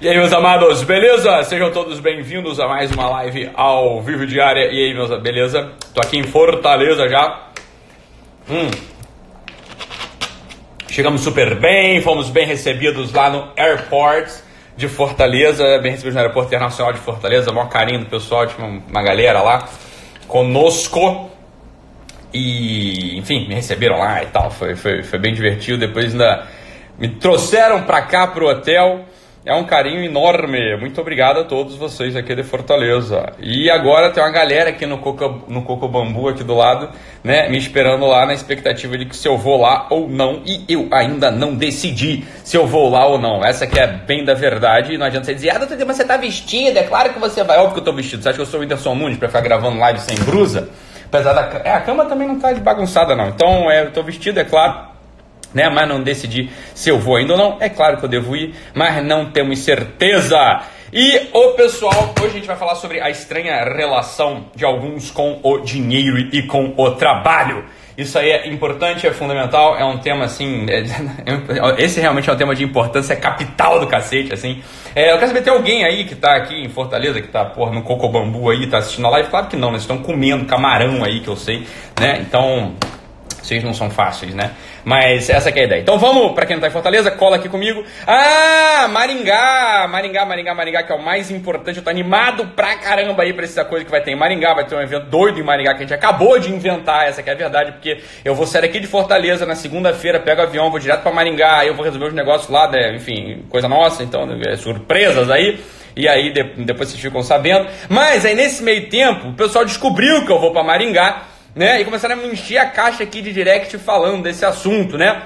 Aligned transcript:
E 0.00 0.08
aí, 0.08 0.16
meus 0.16 0.32
amados, 0.32 0.84
beleza? 0.84 1.42
Sejam 1.42 1.72
todos 1.72 1.98
bem-vindos 1.98 2.60
a 2.60 2.68
mais 2.68 2.92
uma 2.92 3.08
live 3.08 3.50
ao 3.52 4.00
vivo 4.00 4.24
diária. 4.24 4.70
E 4.70 4.84
aí, 4.84 4.94
meus, 4.94 5.10
beleza? 5.20 5.72
Tô 5.92 6.00
aqui 6.00 6.16
em 6.16 6.22
Fortaleza 6.22 7.08
já. 7.08 7.48
Hum. 8.48 8.70
Chegamos 10.88 11.22
super 11.22 11.56
bem, 11.56 12.00
fomos 12.00 12.30
bem 12.30 12.46
recebidos 12.46 13.12
lá 13.12 13.28
no 13.28 13.48
airport 13.56 14.30
de 14.76 14.86
Fortaleza, 14.86 15.64
bem 15.80 15.90
recebidos 15.90 16.14
no 16.14 16.20
aeroporto 16.20 16.46
internacional 16.46 16.92
de 16.92 17.00
Fortaleza, 17.00 17.50
maior 17.50 17.68
carinho 17.68 17.98
do 17.98 18.06
pessoal, 18.06 18.46
tinha 18.46 18.64
uma 18.64 19.02
galera 19.02 19.42
lá 19.42 19.68
conosco. 20.28 21.28
E, 22.32 23.18
enfim, 23.18 23.48
me 23.48 23.54
receberam 23.56 23.98
lá 23.98 24.22
e 24.22 24.26
tal, 24.26 24.48
foi, 24.48 24.76
foi, 24.76 25.02
foi 25.02 25.18
bem 25.18 25.34
divertido. 25.34 25.76
Depois 25.76 26.12
ainda 26.12 26.46
me 26.96 27.08
trouxeram 27.08 27.82
pra 27.82 28.02
cá 28.02 28.28
pro 28.28 28.46
hotel. 28.46 29.07
É 29.48 29.54
um 29.54 29.64
carinho 29.64 30.04
enorme. 30.04 30.76
Muito 30.76 31.00
obrigado 31.00 31.40
a 31.40 31.44
todos 31.44 31.74
vocês 31.74 32.14
aqui 32.14 32.34
de 32.34 32.42
Fortaleza. 32.42 33.32
E 33.40 33.70
agora 33.70 34.10
tem 34.10 34.22
uma 34.22 34.30
galera 34.30 34.68
aqui 34.68 34.84
no 34.84 34.98
Coco, 34.98 35.42
no 35.48 35.62
Coco 35.62 35.88
Bambu, 35.88 36.28
aqui 36.28 36.44
do 36.44 36.54
lado, 36.54 36.90
né? 37.24 37.48
Me 37.48 37.56
esperando 37.56 38.04
lá 38.04 38.26
na 38.26 38.34
expectativa 38.34 38.98
de 38.98 39.06
que 39.06 39.16
se 39.16 39.26
eu 39.26 39.38
vou 39.38 39.58
lá 39.62 39.86
ou 39.88 40.06
não. 40.06 40.42
E 40.44 40.66
eu 40.68 40.86
ainda 40.90 41.30
não 41.30 41.54
decidi 41.54 42.24
se 42.44 42.58
eu 42.58 42.66
vou 42.66 42.90
lá 42.90 43.06
ou 43.06 43.18
não. 43.18 43.42
Essa 43.42 43.64
aqui 43.64 43.80
é 43.80 43.86
bem 43.86 44.22
da 44.22 44.34
verdade. 44.34 44.98
Não 44.98 45.06
adianta 45.06 45.24
você 45.24 45.34
dizer, 45.34 45.48
ah, 45.48 45.58
doutor, 45.60 45.78
mas 45.86 45.96
você 45.96 46.04
tá 46.04 46.18
vestido. 46.18 46.78
É 46.78 46.82
claro 46.82 47.14
que 47.14 47.18
você 47.18 47.42
vai. 47.42 47.56
Óbvio 47.56 47.72
que 47.72 47.80
eu 47.80 47.84
tô 47.84 47.92
vestido. 47.94 48.22
Você 48.22 48.28
acha 48.28 48.36
que 48.36 48.42
eu 48.42 48.46
sou 48.46 48.60
o 48.60 48.62
Whindersson 48.62 48.94
Nunes 48.94 49.16
pra 49.16 49.28
ficar 49.28 49.40
gravando 49.40 49.78
live 49.78 49.98
sem 50.00 50.18
brusa? 50.26 50.68
Apesar 51.06 51.32
da. 51.32 51.60
É, 51.64 51.72
a 51.72 51.80
cama 51.80 52.04
também 52.04 52.28
não 52.28 52.38
tá 52.38 52.52
bagunçada, 52.52 53.16
não. 53.16 53.28
Então, 53.28 53.70
é, 53.70 53.84
eu 53.84 53.92
tô 53.92 54.02
vestido, 54.02 54.40
é 54.40 54.44
claro 54.44 54.87
né? 55.52 55.68
Mas 55.68 55.88
não 55.88 56.02
decidi 56.02 56.50
se 56.74 56.90
eu 56.90 56.98
vou 56.98 57.16
ainda 57.16 57.32
ou 57.32 57.38
não. 57.38 57.56
É 57.60 57.68
claro 57.68 57.98
que 57.98 58.04
eu 58.04 58.08
devo 58.08 58.36
ir, 58.36 58.54
mas 58.74 59.04
não 59.04 59.30
temos 59.30 59.58
certeza. 59.60 60.62
E 60.92 61.28
o 61.34 61.50
pessoal, 61.50 62.14
hoje 62.18 62.28
a 62.28 62.38
gente 62.38 62.46
vai 62.46 62.56
falar 62.56 62.74
sobre 62.74 63.00
a 63.00 63.10
estranha 63.10 63.62
relação 63.64 64.46
de 64.54 64.64
alguns 64.64 65.10
com 65.10 65.38
o 65.42 65.58
dinheiro 65.58 66.18
e 66.32 66.42
com 66.42 66.72
o 66.76 66.90
trabalho. 66.92 67.64
Isso 67.98 68.16
aí 68.16 68.30
é 68.30 68.48
importante, 68.48 69.08
é 69.08 69.12
fundamental, 69.12 69.76
é 69.76 69.84
um 69.84 69.98
tema 69.98 70.24
assim. 70.24 70.66
É, 71.28 71.82
esse 71.82 72.00
realmente 72.00 72.30
é 72.30 72.32
um 72.32 72.36
tema 72.36 72.54
de 72.54 72.62
importância 72.62 73.16
capital 73.16 73.80
do 73.80 73.86
cacete, 73.86 74.32
assim. 74.32 74.62
É, 74.94 75.12
eu 75.12 75.16
quero 75.16 75.28
saber, 75.28 75.42
tem 75.42 75.52
alguém 75.52 75.84
aí 75.84 76.04
que 76.04 76.14
tá 76.14 76.36
aqui 76.36 76.54
em 76.54 76.68
Fortaleza, 76.68 77.20
que 77.20 77.28
tá, 77.28 77.44
porra, 77.44 77.72
no 77.72 77.82
Cocobambu 77.82 78.48
aí, 78.48 78.66
tá 78.68 78.78
assistindo 78.78 79.06
a 79.06 79.10
live? 79.10 79.28
Claro 79.28 79.46
que 79.48 79.56
não, 79.56 79.72
né? 79.72 79.78
Estão 79.78 79.98
comendo 79.98 80.44
camarão 80.44 81.04
aí, 81.04 81.20
que 81.20 81.28
eu 81.28 81.36
sei, 81.36 81.66
né? 81.98 82.18
Então, 82.20 82.74
vocês 83.48 83.64
não 83.64 83.72
são 83.72 83.90
fáceis, 83.90 84.34
né? 84.34 84.52
Mas 84.84 85.28
essa 85.30 85.48
é 85.48 85.60
a 85.60 85.64
ideia. 85.64 85.80
Então 85.80 85.98
vamos, 85.98 86.32
para 86.32 86.44
quem 86.44 86.56
não 86.56 86.60
tá 86.60 86.68
em 86.68 86.70
Fortaleza, 86.70 87.10
cola 87.10 87.36
aqui 87.36 87.48
comigo. 87.48 87.82
Ah, 88.06 88.86
Maringá! 88.90 89.88
Maringá, 89.88 90.26
Maringá, 90.26 90.54
Maringá, 90.54 90.82
que 90.82 90.92
é 90.92 90.94
o 90.94 91.02
mais 91.02 91.30
importante. 91.30 91.78
Eu 91.78 91.84
tô 91.84 91.90
animado 91.90 92.46
pra 92.48 92.76
caramba 92.76 93.22
aí 93.22 93.32
pra 93.32 93.44
essa 93.44 93.64
coisa 93.64 93.84
que 93.84 93.90
vai 93.90 94.02
ter 94.02 94.10
em 94.10 94.16
Maringá. 94.16 94.54
Vai 94.54 94.66
ter 94.66 94.76
um 94.76 94.80
evento 94.80 95.06
doido 95.06 95.40
em 95.40 95.42
Maringá 95.42 95.72
que 95.72 95.78
a 95.78 95.80
gente 95.80 95.94
acabou 95.94 96.38
de 96.38 96.52
inventar, 96.52 97.08
essa 97.08 97.22
que 97.22 97.30
é 97.30 97.32
a 97.32 97.36
verdade, 97.36 97.72
porque 97.72 97.98
eu 98.24 98.34
vou 98.34 98.46
sair 98.46 98.66
aqui 98.66 98.78
de 98.78 98.86
Fortaleza 98.86 99.46
na 99.46 99.54
segunda-feira, 99.54 100.20
pego 100.20 100.42
o 100.42 100.44
avião, 100.44 100.70
vou 100.70 100.78
direto 100.78 101.02
pra 101.02 101.12
Maringá, 101.12 101.60
aí 101.60 101.68
eu 101.68 101.74
vou 101.74 101.84
resolver 101.84 102.06
os 102.06 102.14
negócios 102.14 102.50
lá, 102.50 102.70
né? 102.70 102.94
enfim, 102.94 103.44
coisa 103.48 103.68
nossa, 103.68 104.02
então, 104.02 104.28
é, 104.46 104.56
surpresas 104.56 105.30
aí. 105.30 105.58
E 105.96 106.06
aí 106.06 106.32
depois 106.32 106.90
vocês 106.90 107.00
ficam 107.00 107.22
sabendo. 107.22 107.66
Mas 107.88 108.24
aí 108.24 108.34
nesse 108.34 108.62
meio 108.62 108.88
tempo, 108.88 109.28
o 109.28 109.32
pessoal 109.32 109.64
descobriu 109.64 110.24
que 110.24 110.30
eu 110.30 110.38
vou 110.38 110.52
para 110.52 110.62
Maringá 110.62 111.22
né? 111.54 111.80
E 111.80 111.84
começaram 111.84 112.14
a 112.14 112.18
me 112.18 112.28
encher 112.28 112.58
a 112.58 112.66
caixa 112.66 113.02
aqui 113.02 113.20
de 113.20 113.32
direct 113.32 113.76
falando 113.78 114.22
desse 114.22 114.44
assunto, 114.44 114.96
né? 114.96 115.22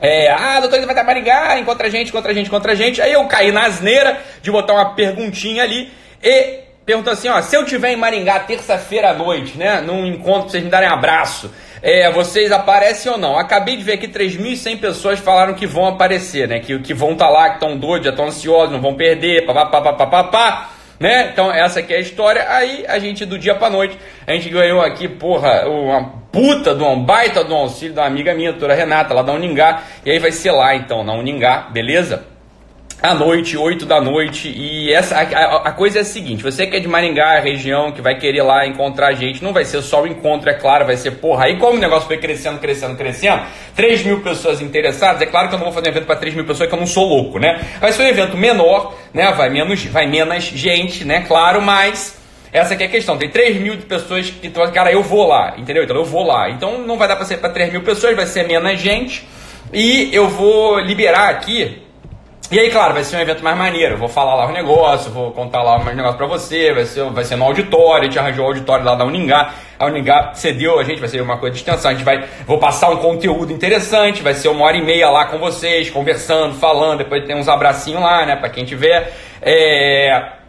É, 0.00 0.30
ah, 0.32 0.60
doutor, 0.60 0.76
ele 0.76 0.86
vai 0.86 0.94
estar 0.94 1.04
Maringá, 1.04 1.58
encontra 1.58 1.86
a 1.86 1.90
gente, 1.90 2.08
encontra 2.08 2.32
a 2.32 2.34
gente, 2.34 2.46
encontra 2.46 2.72
a 2.72 2.74
gente. 2.74 3.02
Aí 3.02 3.12
eu 3.12 3.24
caí 3.26 3.52
na 3.52 3.66
asneira 3.66 4.18
de 4.40 4.50
botar 4.50 4.72
uma 4.72 4.94
perguntinha 4.94 5.62
ali 5.62 5.92
e 6.22 6.60
perguntou 6.86 7.12
assim, 7.12 7.28
ó, 7.28 7.40
se 7.42 7.54
eu 7.54 7.64
tiver 7.64 7.92
em 7.92 7.96
Maringá 7.96 8.40
terça-feira 8.40 9.10
à 9.10 9.14
noite, 9.14 9.58
né, 9.58 9.82
num 9.82 10.06
encontro 10.06 10.42
pra 10.42 10.50
vocês 10.50 10.64
me 10.64 10.70
darem 10.70 10.88
abraço, 10.88 11.52
é, 11.82 12.10
vocês 12.10 12.50
aparecem 12.50 13.12
ou 13.12 13.18
não? 13.18 13.38
Acabei 13.38 13.76
de 13.76 13.82
ver 13.82 13.92
aqui 13.92 14.08
3.100 14.08 14.80
pessoas 14.80 15.18
falaram 15.18 15.52
que 15.52 15.66
vão 15.66 15.86
aparecer, 15.86 16.48
né, 16.48 16.60
que, 16.60 16.78
que 16.78 16.94
vão 16.94 17.12
estar 17.12 17.26
tá 17.26 17.30
lá, 17.30 17.48
que 17.50 17.54
estão 17.56 17.76
doidos, 17.76 18.06
já 18.06 18.10
estão 18.10 18.26
ansiosos, 18.26 18.72
não 18.72 18.80
vão 18.80 18.94
perder, 18.94 19.44
papapá, 19.44 19.92
papapá 19.92 20.69
né? 21.00 21.30
Então 21.32 21.50
essa 21.50 21.80
aqui 21.80 21.94
é 21.94 21.96
a 21.96 22.00
história. 22.00 22.44
Aí 22.48 22.84
a 22.86 22.98
gente 22.98 23.24
do 23.24 23.38
dia 23.38 23.54
pra 23.54 23.70
noite, 23.70 23.96
a 24.26 24.32
gente 24.32 24.50
ganhou 24.50 24.82
aqui, 24.82 25.08
porra, 25.08 25.66
uma 25.66 26.20
puta 26.30 26.74
de 26.74 26.84
um 26.84 27.02
baita 27.02 27.42
de 27.42 27.52
um 27.52 27.56
auxílio 27.56 27.94
da 27.94 28.04
amiga 28.04 28.34
minha, 28.34 28.52
doutora 28.52 28.74
Renata, 28.74 29.14
lá 29.14 29.22
da 29.22 29.32
Uningá. 29.32 29.82
E 30.04 30.10
aí 30.10 30.18
vai 30.18 30.30
ser 30.30 30.52
lá 30.52 30.76
então, 30.76 31.02
na 31.02 31.14
Uningá, 31.14 31.68
beleza? 31.72 32.29
À 33.02 33.14
noite, 33.14 33.56
8 33.56 33.86
da 33.86 34.00
noite. 34.00 34.48
E 34.48 34.92
essa 34.92 35.16
a, 35.16 35.68
a, 35.68 35.72
coisa 35.72 35.98
é 35.98 36.02
a 36.02 36.04
seguinte: 36.04 36.42
você 36.42 36.66
que 36.66 36.76
é 36.76 36.80
de 36.80 36.88
Maringá, 36.88 37.40
região, 37.40 37.92
que 37.92 38.00
vai 38.00 38.18
querer 38.18 38.42
lá 38.42 38.66
encontrar 38.66 39.08
a 39.08 39.12
gente, 39.12 39.42
não 39.42 39.52
vai 39.52 39.64
ser 39.64 39.82
só 39.82 40.02
o 40.02 40.06
encontro, 40.06 40.50
é 40.50 40.54
claro, 40.54 40.86
vai 40.86 40.96
ser 40.96 41.12
porra. 41.12 41.46
Aí, 41.46 41.58
como 41.58 41.76
o 41.76 41.80
negócio 41.80 42.06
foi 42.06 42.18
crescendo, 42.18 42.58
crescendo, 42.58 42.96
crescendo, 42.96 43.42
3 43.74 44.04
mil 44.04 44.20
pessoas 44.20 44.60
interessadas, 44.60 45.22
é 45.22 45.26
claro 45.26 45.48
que 45.48 45.54
eu 45.54 45.58
não 45.58 45.66
vou 45.66 45.74
fazer 45.74 45.88
um 45.88 45.92
evento 45.92 46.06
para 46.06 46.16
3 46.16 46.34
mil 46.34 46.44
pessoas, 46.44 46.68
que 46.68 46.74
eu 46.74 46.78
não 46.78 46.86
sou 46.86 47.08
louco, 47.08 47.38
né? 47.38 47.60
Vai 47.80 47.92
ser 47.92 48.02
um 48.02 48.08
evento 48.08 48.36
menor, 48.36 48.94
né? 49.12 49.32
Vai 49.32 49.48
menos, 49.48 49.84
vai 49.86 50.06
menos 50.06 50.44
gente, 50.44 51.04
né? 51.04 51.24
Claro, 51.26 51.60
mas. 51.60 52.18
Essa 52.52 52.74
é 52.74 52.84
a 52.84 52.88
questão. 52.88 53.16
Tem 53.16 53.28
3 53.28 53.60
mil 53.60 53.78
pessoas 53.78 54.28
que 54.28 54.48
estão, 54.48 54.68
cara, 54.72 54.90
eu 54.90 55.04
vou 55.04 55.28
lá, 55.28 55.54
entendeu? 55.56 55.84
Então 55.84 55.94
eu 55.94 56.04
vou 56.04 56.26
lá. 56.26 56.50
Então 56.50 56.80
não 56.80 56.98
vai 56.98 57.06
dar 57.06 57.14
para 57.14 57.24
ser 57.24 57.36
para 57.36 57.48
3 57.48 57.70
mil 57.70 57.82
pessoas, 57.82 58.16
vai 58.16 58.26
ser 58.26 58.44
menos 58.44 58.80
gente. 58.80 59.24
E 59.72 60.12
eu 60.12 60.28
vou 60.28 60.80
liberar 60.80 61.28
aqui 61.28 61.80
e 62.50 62.58
aí, 62.58 62.70
claro, 62.70 62.94
vai 62.94 63.04
ser 63.04 63.16
um 63.16 63.20
evento 63.20 63.44
mais 63.44 63.56
maneiro. 63.56 63.94
Eu 63.94 63.98
vou 63.98 64.08
falar 64.08 64.34
lá 64.34 64.46
os 64.46 64.52
negócios, 64.52 65.12
vou 65.12 65.30
contar 65.30 65.62
lá 65.62 65.78
mais 65.78 65.96
negócios 65.96 66.16
pra 66.16 66.26
você, 66.26 66.72
vai 66.72 66.84
ser, 66.84 67.04
vai 67.10 67.24
ser 67.24 67.36
no 67.36 67.44
auditório, 67.44 68.02
a 68.02 68.04
gente 68.06 68.18
arranjou 68.18 68.44
o 68.44 68.48
auditório 68.48 68.84
lá 68.84 68.94
da 68.94 69.04
Uningá. 69.04 69.54
A 69.78 69.86
Uningá 69.86 70.32
cedeu 70.34 70.78
a 70.78 70.84
gente, 70.84 70.98
vai 70.98 71.08
ser 71.08 71.20
uma 71.20 71.38
coisa 71.38 71.54
de 71.54 71.60
extensão. 71.60 71.90
A 71.90 71.94
gente 71.94 72.04
vai, 72.04 72.24
vou 72.46 72.58
passar 72.58 72.90
um 72.90 72.96
conteúdo 72.96 73.52
interessante, 73.52 74.22
vai 74.22 74.34
ser 74.34 74.48
uma 74.48 74.64
hora 74.64 74.76
e 74.76 74.84
meia 74.84 75.08
lá 75.10 75.26
com 75.26 75.38
vocês, 75.38 75.88
conversando, 75.90 76.54
falando, 76.54 76.98
depois 76.98 77.24
tem 77.24 77.36
uns 77.36 77.48
abracinhos 77.48 78.02
lá, 78.02 78.26
né, 78.26 78.36
pra 78.36 78.48
quem 78.48 78.64
tiver. 78.64 79.12
É, 79.40 80.39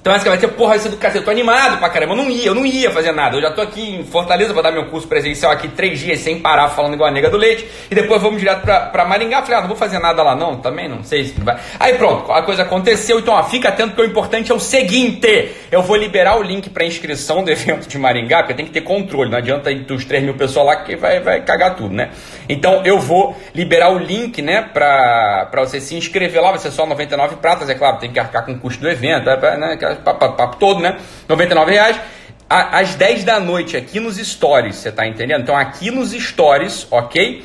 então 0.00 0.38
ser, 0.38 0.48
porra, 0.48 0.70
vai 0.70 0.78
ser 0.78 0.88
do 0.88 0.96
cacete. 0.96 1.18
Eu 1.18 1.24
tô 1.24 1.30
animado 1.30 1.78
pra 1.78 1.88
caramba. 1.90 2.12
Eu 2.12 2.16
não 2.16 2.30
ia, 2.30 2.46
eu 2.46 2.54
não 2.54 2.64
ia 2.64 2.90
fazer 2.90 3.12
nada. 3.12 3.36
Eu 3.36 3.42
já 3.42 3.50
tô 3.50 3.60
aqui 3.60 3.96
em 3.96 4.04
Fortaleza, 4.04 4.52
vou 4.52 4.62
dar 4.62 4.70
meu 4.70 4.86
curso 4.86 5.08
presencial 5.08 5.50
aqui 5.52 5.68
três 5.68 5.98
dias 5.98 6.20
sem 6.20 6.38
parar, 6.38 6.68
falando 6.68 6.94
igual 6.94 7.08
a 7.08 7.12
nega 7.12 7.28
do 7.28 7.36
leite. 7.36 7.66
E 7.90 7.94
depois 7.94 8.22
vamos 8.22 8.38
direto 8.38 8.62
pra, 8.62 8.80
pra 8.80 9.04
Maringá. 9.04 9.42
Falei, 9.42 9.58
ah, 9.58 9.60
não 9.62 9.68
vou 9.68 9.76
fazer 9.76 9.98
nada 9.98 10.22
lá 10.22 10.34
não, 10.34 10.56
também 10.56 10.88
não 10.88 11.02
sei 11.02 11.24
se 11.24 11.40
vai. 11.40 11.58
Aí 11.78 11.94
pronto, 11.94 12.30
a 12.32 12.42
coisa 12.42 12.62
aconteceu. 12.62 13.18
Então, 13.18 13.34
ó, 13.34 13.42
fica 13.42 13.68
atento 13.68 13.94
que 13.94 14.00
o 14.00 14.04
importante 14.04 14.52
é 14.52 14.54
o 14.54 14.60
seguinte: 14.60 15.50
eu 15.70 15.82
vou 15.82 15.96
liberar 15.96 16.38
o 16.38 16.42
link 16.42 16.70
pra 16.70 16.84
inscrição 16.84 17.42
do 17.42 17.50
evento 17.52 17.88
de 17.88 17.98
Maringá, 17.98 18.38
porque 18.38 18.54
tem 18.54 18.66
que 18.66 18.72
ter 18.72 18.82
controle. 18.82 19.30
Não 19.30 19.38
adianta 19.38 19.70
ir 19.70 19.80
dos 19.80 20.04
3 20.04 20.22
mil 20.22 20.34
pessoas 20.34 20.66
lá 20.66 20.76
que 20.76 20.96
vai, 20.96 21.20
vai 21.20 21.42
cagar 21.42 21.74
tudo, 21.74 21.94
né? 21.94 22.10
Então 22.48 22.82
eu 22.84 22.98
vou 22.98 23.36
liberar 23.54 23.90
o 23.90 23.98
link, 23.98 24.40
né, 24.40 24.62
pra, 24.62 25.48
pra 25.50 25.62
você 25.62 25.80
se 25.80 25.94
inscrever 25.96 26.40
lá. 26.40 26.50
Vai 26.50 26.58
ser 26.60 26.70
só 26.70 26.86
99 26.86 27.36
pratas, 27.36 27.68
é 27.68 27.74
claro, 27.74 27.98
tem 27.98 28.10
que 28.10 28.18
arcar 28.18 28.44
com 28.44 28.52
o 28.52 28.58
custo 28.58 28.80
do 28.80 28.88
evento, 28.88 29.26
né? 29.26 29.76
Papo, 29.96 30.32
papo 30.36 30.56
todo, 30.56 30.80
né? 30.80 30.98
99 31.28 31.72
reais. 31.72 32.00
Às 32.48 32.94
10 32.94 33.24
da 33.24 33.38
noite, 33.38 33.76
aqui 33.76 34.00
nos 34.00 34.16
stories, 34.16 34.76
você 34.76 34.90
tá 34.90 35.06
entendendo? 35.06 35.42
Então, 35.42 35.54
aqui 35.54 35.90
nos 35.90 36.12
stories, 36.12 36.86
ok? 36.90 37.44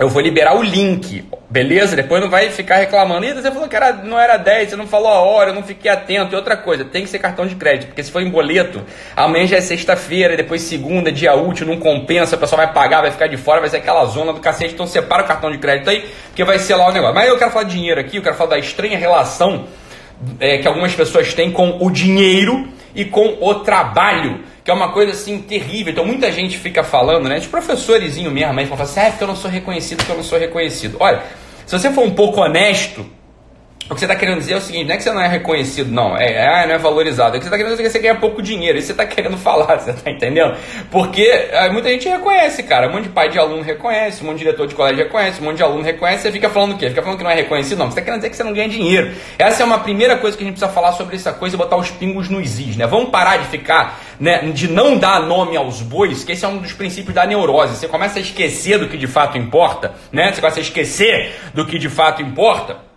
Eu 0.00 0.08
vou 0.08 0.22
liberar 0.22 0.56
o 0.56 0.62
link, 0.62 1.22
beleza? 1.50 1.94
Depois 1.94 2.22
não 2.22 2.30
vai 2.30 2.50
ficar 2.50 2.76
reclamando. 2.76 3.26
Ih, 3.26 3.34
você 3.34 3.50
falou 3.50 3.68
que 3.68 3.76
era, 3.76 3.92
não 3.92 4.18
era 4.18 4.38
10, 4.38 4.70
você 4.70 4.76
não 4.76 4.86
falou 4.86 5.08
a 5.08 5.20
hora, 5.20 5.50
eu 5.50 5.54
não 5.54 5.62
fiquei 5.62 5.90
atento. 5.90 6.32
E 6.32 6.36
outra 6.36 6.56
coisa, 6.56 6.86
tem 6.86 7.04
que 7.04 7.10
ser 7.10 7.18
cartão 7.18 7.46
de 7.46 7.54
crédito, 7.54 7.88
porque 7.88 8.02
se 8.02 8.10
for 8.10 8.22
em 8.22 8.30
boleto, 8.30 8.82
amanhã 9.14 9.46
já 9.46 9.58
é 9.58 9.60
sexta-feira, 9.60 10.38
depois 10.38 10.62
segunda, 10.62 11.12
dia 11.12 11.34
útil, 11.34 11.66
não 11.66 11.76
compensa, 11.76 12.34
o 12.34 12.38
pessoal 12.38 12.64
vai 12.64 12.72
pagar, 12.72 13.02
vai 13.02 13.10
ficar 13.10 13.26
de 13.26 13.36
fora, 13.36 13.60
vai 13.60 13.68
ser 13.68 13.76
aquela 13.76 14.06
zona 14.06 14.32
do 14.32 14.40
cacete. 14.40 14.72
Então 14.72 14.86
separa 14.86 15.22
o 15.22 15.26
cartão 15.26 15.50
de 15.52 15.58
crédito 15.58 15.90
aí, 15.90 16.08
porque 16.28 16.44
vai 16.44 16.58
ser 16.58 16.76
lá 16.76 16.88
o 16.88 16.92
negócio. 16.92 17.14
Mas 17.14 17.28
eu 17.28 17.36
quero 17.36 17.50
falar 17.50 17.64
de 17.64 17.72
dinheiro 17.72 18.00
aqui, 18.00 18.16
eu 18.16 18.22
quero 18.22 18.36
falar 18.36 18.50
da 18.50 18.58
estranha 18.58 18.96
relação 18.96 19.66
é, 20.38 20.58
que 20.58 20.68
algumas 20.68 20.94
pessoas 20.94 21.34
têm 21.34 21.50
com 21.50 21.78
o 21.80 21.90
dinheiro 21.90 22.68
e 22.94 23.04
com 23.04 23.38
o 23.40 23.54
trabalho, 23.56 24.40
que 24.64 24.70
é 24.70 24.74
uma 24.74 24.92
coisa 24.92 25.12
assim 25.12 25.40
terrível. 25.40 25.92
Então 25.92 26.04
muita 26.04 26.30
gente 26.32 26.58
fica 26.58 26.82
falando, 26.82 27.28
né? 27.28 27.38
De 27.38 27.48
professorizinho 27.48 28.30
mesmo, 28.30 28.54
mas 28.54 28.68
fala 28.68 28.82
assim, 28.82 29.00
ah, 29.00 29.04
é 29.04 29.10
porque 29.10 29.24
eu 29.24 29.28
não 29.28 29.36
sou 29.36 29.50
reconhecido, 29.50 29.98
porque 29.98 30.12
eu 30.12 30.16
não 30.16 30.24
sou 30.24 30.38
reconhecido. 30.38 30.96
Olha, 31.00 31.22
se 31.66 31.78
você 31.78 31.90
for 31.90 32.04
um 32.04 32.10
pouco 32.10 32.40
honesto, 32.40 33.06
o 33.90 33.94
que 33.94 33.98
você 33.98 34.04
está 34.04 34.14
querendo 34.14 34.38
dizer 34.38 34.52
é 34.52 34.56
o 34.56 34.60
seguinte, 34.60 34.86
não 34.86 34.94
é 34.94 34.96
que 34.96 35.02
você 35.02 35.10
não 35.10 35.20
é 35.20 35.26
reconhecido, 35.26 35.90
não, 35.90 36.16
é, 36.16 36.62
é 36.62 36.66
não 36.66 36.74
é 36.76 36.78
valorizado, 36.78 37.34
é 37.34 37.40
que 37.40 37.44
você 37.44 37.48
está 37.48 37.56
querendo 37.56 37.72
dizer 37.72 37.82
que 37.82 37.90
você 37.90 37.98
ganha 37.98 38.14
pouco 38.14 38.40
dinheiro, 38.40 38.78
isso 38.78 38.86
você 38.86 38.92
está 38.92 39.04
querendo 39.04 39.36
falar, 39.38 39.80
você 39.80 39.90
está 39.90 40.08
entendendo? 40.08 40.54
Porque 40.92 41.22
é, 41.22 41.68
muita 41.70 41.88
gente 41.88 42.08
reconhece, 42.08 42.62
cara, 42.62 42.88
um 42.88 42.92
monte 42.92 43.04
de 43.04 43.08
pai 43.08 43.28
de 43.28 43.36
aluno 43.36 43.62
reconhece, 43.62 44.22
um 44.22 44.28
monte 44.28 44.38
de 44.38 44.44
diretor 44.44 44.68
de 44.68 44.76
colégio 44.76 45.02
reconhece, 45.02 45.42
um 45.42 45.44
monte 45.44 45.56
de 45.56 45.64
aluno 45.64 45.82
reconhece, 45.82 46.22
você 46.22 46.30
fica 46.30 46.48
falando 46.48 46.74
o 46.74 46.78
quê? 46.78 46.88
Fica 46.88 47.02
falando 47.02 47.18
que 47.18 47.24
não 47.24 47.32
é 47.32 47.34
reconhecido? 47.34 47.78
Não, 47.78 47.86
você 47.86 47.98
está 47.98 48.02
querendo 48.02 48.20
dizer 48.20 48.30
que 48.30 48.36
você 48.36 48.44
não 48.44 48.52
ganha 48.52 48.68
dinheiro. 48.68 49.10
Essa 49.36 49.64
é 49.64 49.66
uma 49.66 49.80
primeira 49.80 50.16
coisa 50.18 50.36
que 50.36 50.44
a 50.44 50.46
gente 50.46 50.54
precisa 50.54 50.72
falar 50.72 50.92
sobre 50.92 51.16
essa 51.16 51.32
coisa 51.32 51.56
e 51.56 51.58
botar 51.58 51.76
os 51.76 51.90
pingos 51.90 52.28
nos 52.28 52.60
is, 52.60 52.76
né? 52.76 52.86
Vamos 52.86 53.10
parar 53.10 53.38
de 53.38 53.46
ficar, 53.46 53.98
né, 54.20 54.38
de 54.52 54.68
não 54.68 54.98
dar 54.98 55.20
nome 55.20 55.56
aos 55.56 55.82
bois, 55.82 56.22
que 56.22 56.30
esse 56.30 56.44
é 56.44 56.48
um 56.48 56.58
dos 56.58 56.72
princípios 56.72 57.12
da 57.12 57.26
neurose. 57.26 57.74
Você 57.74 57.88
começa 57.88 58.20
a 58.20 58.22
esquecer 58.22 58.78
do 58.78 58.86
que 58.86 58.96
de 58.96 59.08
fato 59.08 59.36
importa, 59.36 59.94
né? 60.12 60.32
Você 60.32 60.40
começa 60.40 60.60
a 60.60 60.62
esquecer 60.62 61.34
do 61.52 61.66
que 61.66 61.76
de 61.76 61.88
fato 61.88 62.22
importa. 62.22 62.89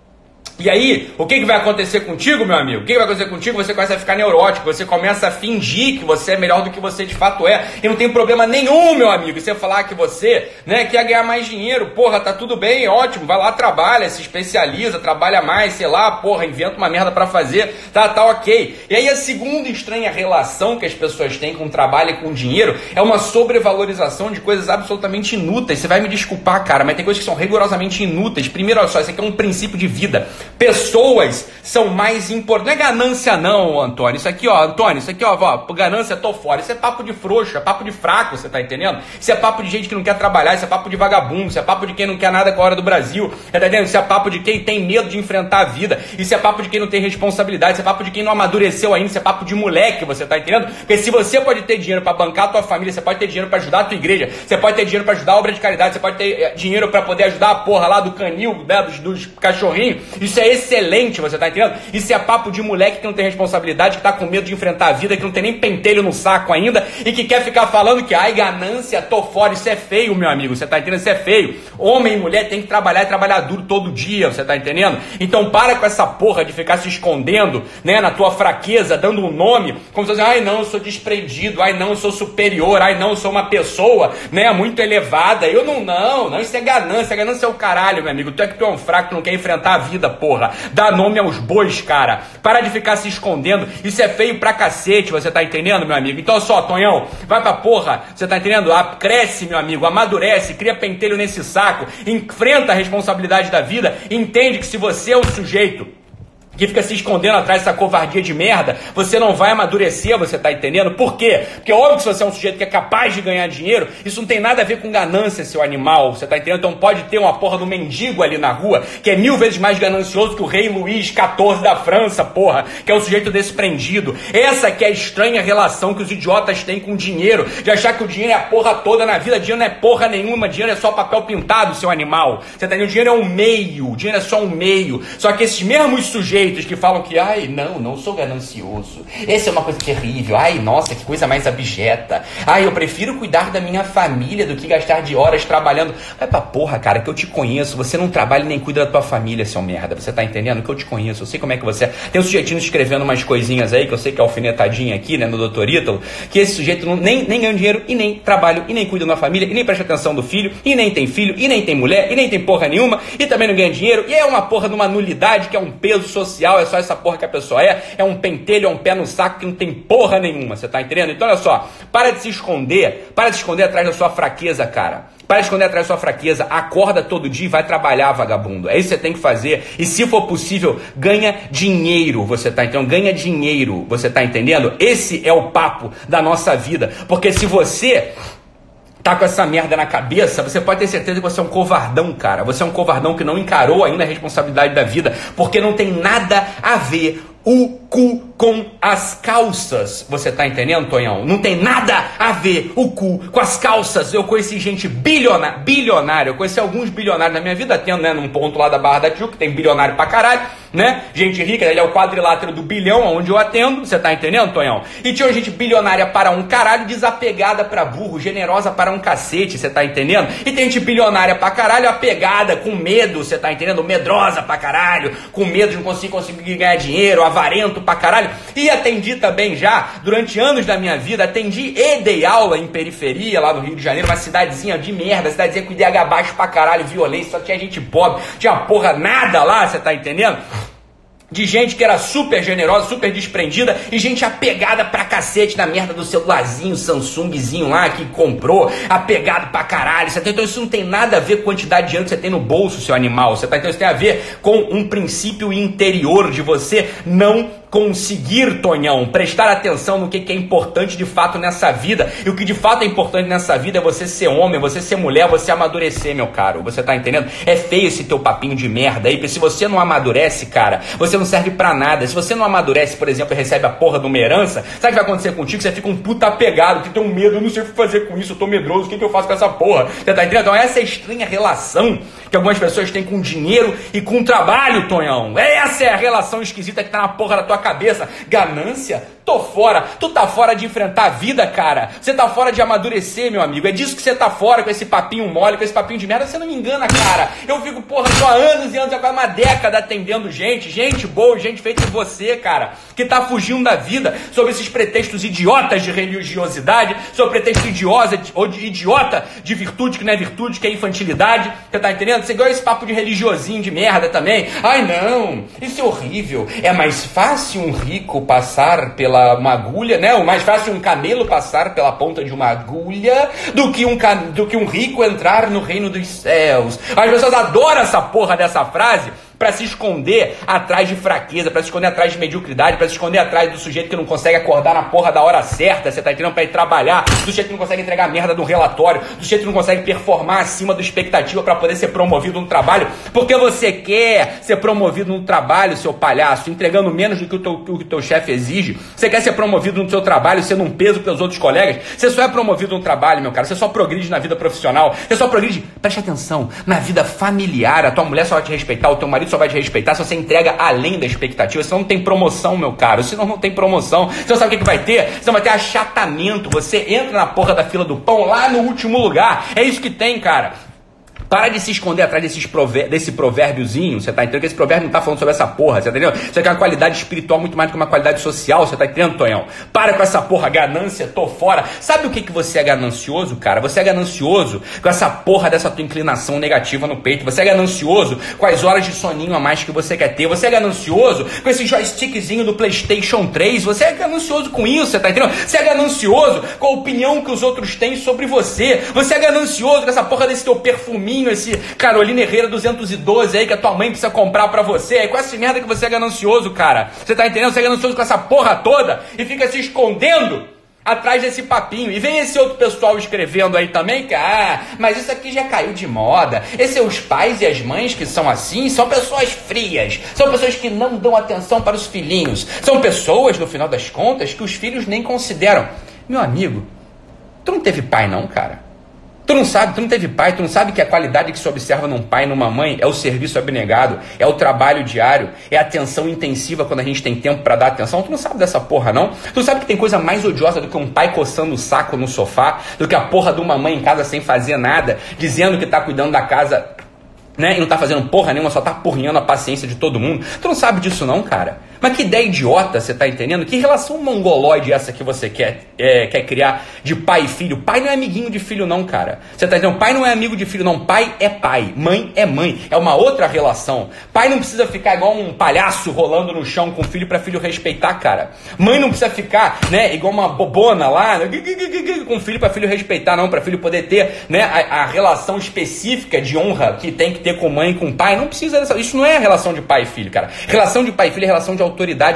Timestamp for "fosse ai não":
80.13-80.59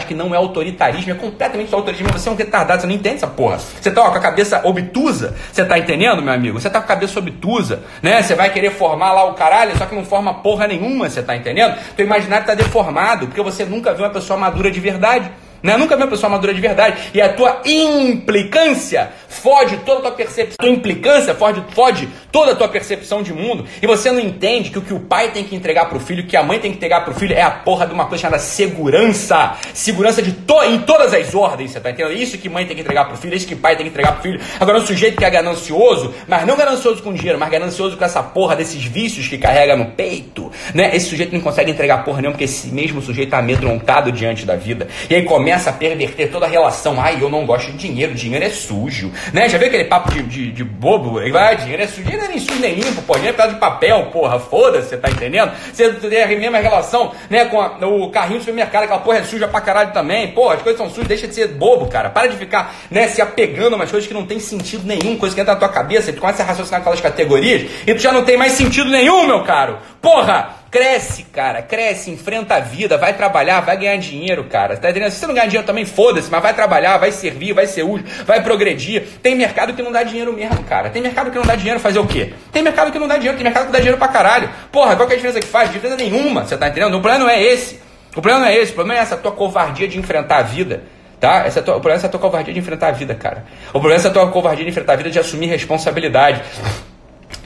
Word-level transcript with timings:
que 0.08 0.14
não 0.14 0.34
é 0.34 0.38
autoritarismo, 0.38 1.12
é 1.12 1.16
completamente 1.16 1.74
autoritarismo. 1.74 2.18
Você 2.18 2.30
é 2.30 2.32
um 2.32 2.36
retardado, 2.36 2.82
você 2.82 2.88
não 2.88 2.96
entende 2.96 3.16
essa 3.16 3.28
porra. 3.28 3.58
Você 3.58 3.92
tá 3.92 4.02
ó, 4.02 4.12
com 4.12 4.18
a 4.18 4.22
cabeça 4.22 4.62
obtusa, 4.64 5.36
você 5.52 5.66
tá 5.66 5.78
entendendo, 5.78 6.22
meu 6.22 6.34
amigo? 6.34 6.60
Você 6.60 6.70
tá 6.70 6.80
com 6.80 6.86
a 6.86 6.88
cabeça 6.88 7.20
obtusa, 7.20 7.84
né? 8.02 8.22
Você 8.22 8.36
vai 8.36 8.50
querer 8.52 8.72
formar 8.72 9.12
lá 9.14 9.26
o 9.26 9.34
caralho, 9.34 9.78
só 9.78 9.86
que 9.86 9.96
não 9.96 10.06
forma 10.06 10.34
porra 10.36 10.68
nenhuma, 10.68 11.10
você 11.10 11.22
tá 11.22 11.36
entendendo? 11.36 11.76
Teu 11.96 12.06
imaginário 12.06 12.46
tá 12.46 12.56
deformado, 12.56 13.28
porque 13.28 13.42
você 13.42 13.66
nunca 13.66 13.94
viu 13.94 14.06
uma 14.06 14.12
pessoa 14.12 14.40
madura 14.40 14.72
de 14.72 14.80
verdade. 14.80 15.32
Né? 15.62 15.78
Nunca 15.78 15.96
vi 15.96 16.04
uma 16.04 16.10
pessoa 16.10 16.30
madura 16.30 16.54
de 16.54 16.62
verdade. 16.62 17.12
E 17.14 17.22
a 17.22 17.30
tua 17.30 17.62
implicância 17.66 19.12
fode 19.28 19.78
toda 19.78 20.00
a 20.00 20.02
tua 20.04 20.12
percepção. 20.12 20.56
A 20.60 20.64
tua 20.64 20.70
implicância 20.70 21.36
fode, 21.36 21.64
fode 21.72 22.08
toda 22.32 22.52
a 22.52 22.56
tua 22.56 22.68
percepção 22.68 23.22
de 23.22 23.34
mundo. 23.34 23.66
E 23.82 23.88
você 23.88 24.12
não 24.12 24.20
entende 24.20 24.70
que 24.70 24.80
o 24.80 24.82
que 24.82 24.94
o 24.94 25.00
pai 25.00 25.32
tem 25.32 25.44
que 25.44 25.56
entregar 25.56 25.86
pro 25.86 26.00
filho, 26.00 26.26
que 26.26 26.36
a 26.36 26.44
mãe 26.44 26.60
tem 26.60 26.72
que 26.72 26.78
entregar 26.78 27.04
pro 27.04 27.14
filho, 27.14 27.34
é 27.34 27.42
a 27.42 27.52
porra 27.52 27.86
de 27.86 27.94
uma 27.94 28.06
coisa 28.06 28.24
chamada 28.24 28.42
segurança. 28.42 29.56
Segurança 29.74 30.22
de 30.22 30.32
to 30.32 30.64
em 30.64 30.80
todas 30.80 31.14
as 31.14 31.34
ordens, 31.34 31.72
você 31.72 31.80
tá 31.80 31.92
entendendo? 31.92 32.14
Isso 32.14 32.38
que 32.38 32.50
mãe 32.50 32.66
tem 32.66 32.76
que 32.76 32.82
entregar 32.82 33.06
pro 33.06 33.18
filho, 33.18 33.34
é 33.34 33.38
isso 33.38 33.48
que 33.48 33.56
pai 33.56 33.76
tem 33.76 33.86
que 33.86 33.92
entregar 33.92 34.14
pro 34.14 34.22
filho. 34.22 34.40
Agora, 34.60 34.78
um 34.78 34.86
sujeito 34.86 35.18
que 35.18 35.26
é 35.26 35.30
ganancioso, 35.30 36.14
mas 36.28 36.46
não 36.46 36.56
ganancioso 36.56 37.02
com 37.02 37.14
dinheiro, 37.14 37.40
mas 37.40 37.50
ganancioso 37.50 37.98
com 37.98 38.06
essa 38.06 38.24
porra 38.24 38.56
desses 38.56 38.84
vícios 38.84 39.28
que 39.28 39.38
carrega 39.38 39.76
no 39.76 39.86
peito, 39.92 40.27
né? 40.74 40.92
Esse 40.94 41.10
sujeito 41.10 41.34
não 41.34 41.42
consegue 41.42 41.72
entregar 41.72 42.04
porra 42.04 42.18
nenhuma, 42.22 42.34
porque 42.34 42.46
esse 42.46 42.68
mesmo 42.68 43.02
sujeito 43.02 43.30
tá 43.30 43.40
amedrontado 43.40 44.12
diante 44.12 44.46
da 44.46 44.56
vida. 44.56 44.88
E 45.10 45.16
aí 45.16 45.24
começa 45.24 45.70
a 45.70 45.74
perverter 45.74 46.32
toda 46.32 46.46
a 46.46 46.50
relação. 46.50 47.00
Ai, 47.00 47.18
eu 47.22 47.30
não 47.30 47.46
gosto 47.46 47.72
de 47.72 47.78
dinheiro, 47.78 48.14
dinheiro 48.14 48.46
é 48.46 48.50
sujo. 48.50 49.12
Né? 49.34 49.50
Já 49.50 49.58
viu 49.58 49.68
aquele 49.68 49.86
papo 49.86 50.12
de, 50.12 50.24
de, 50.24 50.52
de 50.52 50.64
bobo? 50.64 51.20
Vai, 51.32 51.56
dinheiro 51.58 51.84
é 51.84 51.88
sujo, 51.88 52.04
dinheiro 52.04 52.26
é 52.26 52.28
nem 52.28 52.40
sujo 52.40 52.60
nem 52.60 52.76
limpo, 52.76 53.02
pô, 53.02 53.14
dinheiro 53.14 53.36
é 53.36 53.38
pedaço 53.38 53.54
de 53.54 53.60
papel, 53.60 54.10
porra, 54.12 54.40
foda-se, 54.40 54.96
tá 54.98 55.10
entendendo? 55.10 55.52
Você 55.74 55.90
tem 55.92 56.24
a 56.24 56.28
mesma 56.28 56.58
relação 56.60 57.12
né, 57.30 57.46
com 57.46 57.62
a, 57.62 57.78
o 57.88 58.10
carrinho 58.10 58.40
do 58.40 58.42
supermercado, 58.42 58.84
aquela 58.84 59.00
porra 59.00 59.20
é 59.20 59.24
suja 59.24 59.48
pra 59.48 59.62
caralho 59.62 59.92
também. 59.92 60.32
Pô, 60.32 60.50
as 60.50 60.62
coisas 60.62 60.78
são 60.78 60.90
sujas, 60.90 61.08
deixa 61.08 61.28
de 61.28 61.36
ser 61.36 61.48
bobo, 61.50 61.88
cara. 61.88 62.10
Para 62.10 62.28
de 62.28 62.38
ficar 62.38 62.76
né, 62.90 63.08
se 63.08 63.22
apegando 63.22 63.74
a 63.74 63.76
umas 63.76 63.92
coisas 63.92 64.08
que 64.08 64.14
não 64.14 64.26
tem 64.26 64.40
sentido 64.40 64.86
nenhum, 64.86 65.18
coisa 65.18 65.34
que 65.34 65.42
entra 65.42 65.54
na 65.54 65.60
tua 65.60 65.70
cabeça, 65.70 66.12
tu 66.12 66.20
começa 66.20 66.44
a 66.44 66.46
raciocinar 66.46 66.82
aquelas 66.82 67.02
categorias 67.02 67.70
e 67.86 67.94
tu 67.94 68.02
já 68.02 68.12
não 68.12 68.24
tem 68.24 68.38
mais 68.38 68.54
sentido 68.54 68.90
nenhum, 68.90 69.26
meu 69.26 69.44
caro. 69.44 69.78
Porra! 70.02 70.56
Cresce, 70.70 71.24
cara, 71.24 71.62
cresce, 71.62 72.12
enfrenta 72.12 72.56
a 72.56 72.60
vida, 72.60 72.98
vai 72.98 73.14
trabalhar, 73.14 73.62
vai 73.62 73.78
ganhar 73.78 73.96
dinheiro, 73.98 74.44
cara. 74.44 74.76
Tá 74.76 74.90
entendendo? 74.90 75.12
Se 75.12 75.20
você 75.20 75.28
não 75.28 75.34
ganhar 75.34 75.48
dinheiro 75.48 75.66
também, 75.66 75.86
foda-se, 75.86 76.30
mas 76.30 76.42
vai 76.42 76.54
trabalhar, 76.54 76.98
vai 76.98 77.12
servir, 77.12 77.54
vai 77.54 77.66
ser 77.66 77.84
útil, 77.84 78.06
vai 78.26 78.44
progredir. 78.44 79.04
Tem 79.24 79.34
mercado 79.34 79.74
que 79.74 79.82
não 79.82 79.92
dá 79.92 80.04
dinheiro 80.04 80.34
mesmo, 80.34 80.62
cara. 80.66 80.90
Tem 80.90 81.02
mercado 81.02 81.32
que 81.32 81.38
não 81.38 81.46
dá 81.46 81.56
dinheiro 81.56 81.80
fazer 81.80 82.00
o 82.00 82.06
quê? 82.06 82.34
Tem 82.52 82.62
mercado 82.62 82.92
que 82.92 83.00
não 83.00 83.08
dá 83.08 83.16
dinheiro, 83.16 83.38
tem 83.38 83.46
mercado 83.46 83.68
que 83.68 83.72
dá 83.72 83.80
dinheiro 83.80 83.98
pra 83.98 84.10
caralho. 84.10 84.50
Porra, 84.72 84.96
qual 84.96 85.08
que 85.08 85.14
é 85.14 85.16
a 85.16 85.18
diferença 85.18 85.40
que 85.40 85.48
faz? 85.48 85.72
Diferença 85.72 85.98
nenhuma, 85.98 86.46
você 86.46 86.58
tá 86.58 86.68
entendendo? 86.68 86.96
O 86.96 87.02
problema 87.02 87.24
não 87.24 87.30
é 87.30 87.42
esse. 87.42 87.80
O 88.16 88.22
problema 88.22 88.42
não 88.42 88.48
é 88.48 88.58
esse, 88.58 88.72
o 88.72 88.76
problema 88.76 89.00
é 89.00 89.02
essa 89.02 89.16
tua 89.16 89.32
covardia 89.32 89.88
de 89.88 89.98
enfrentar 89.98 90.40
a 90.40 90.42
vida. 90.42 90.84
Tá? 91.20 91.46
Essa 91.46 91.62
tua, 91.62 91.76
o 91.76 91.80
problema 91.80 91.96
é 91.96 92.00
essa 92.00 92.10
tua 92.10 92.20
covardia 92.20 92.54
de 92.54 92.60
enfrentar 92.60 92.90
a 92.90 92.92
vida, 92.92 93.16
cara. 93.16 93.46
O 93.70 93.80
problema 93.80 93.96
é 93.96 93.98
essa 93.98 94.12
tua 94.12 94.30
covardia 94.30 94.64
de 94.64 94.70
enfrentar 94.70 94.94
a 94.94 94.96
vida 94.98 95.10
de 95.10 95.18
assumir 95.18 95.48
responsabilidade. 95.48 96.42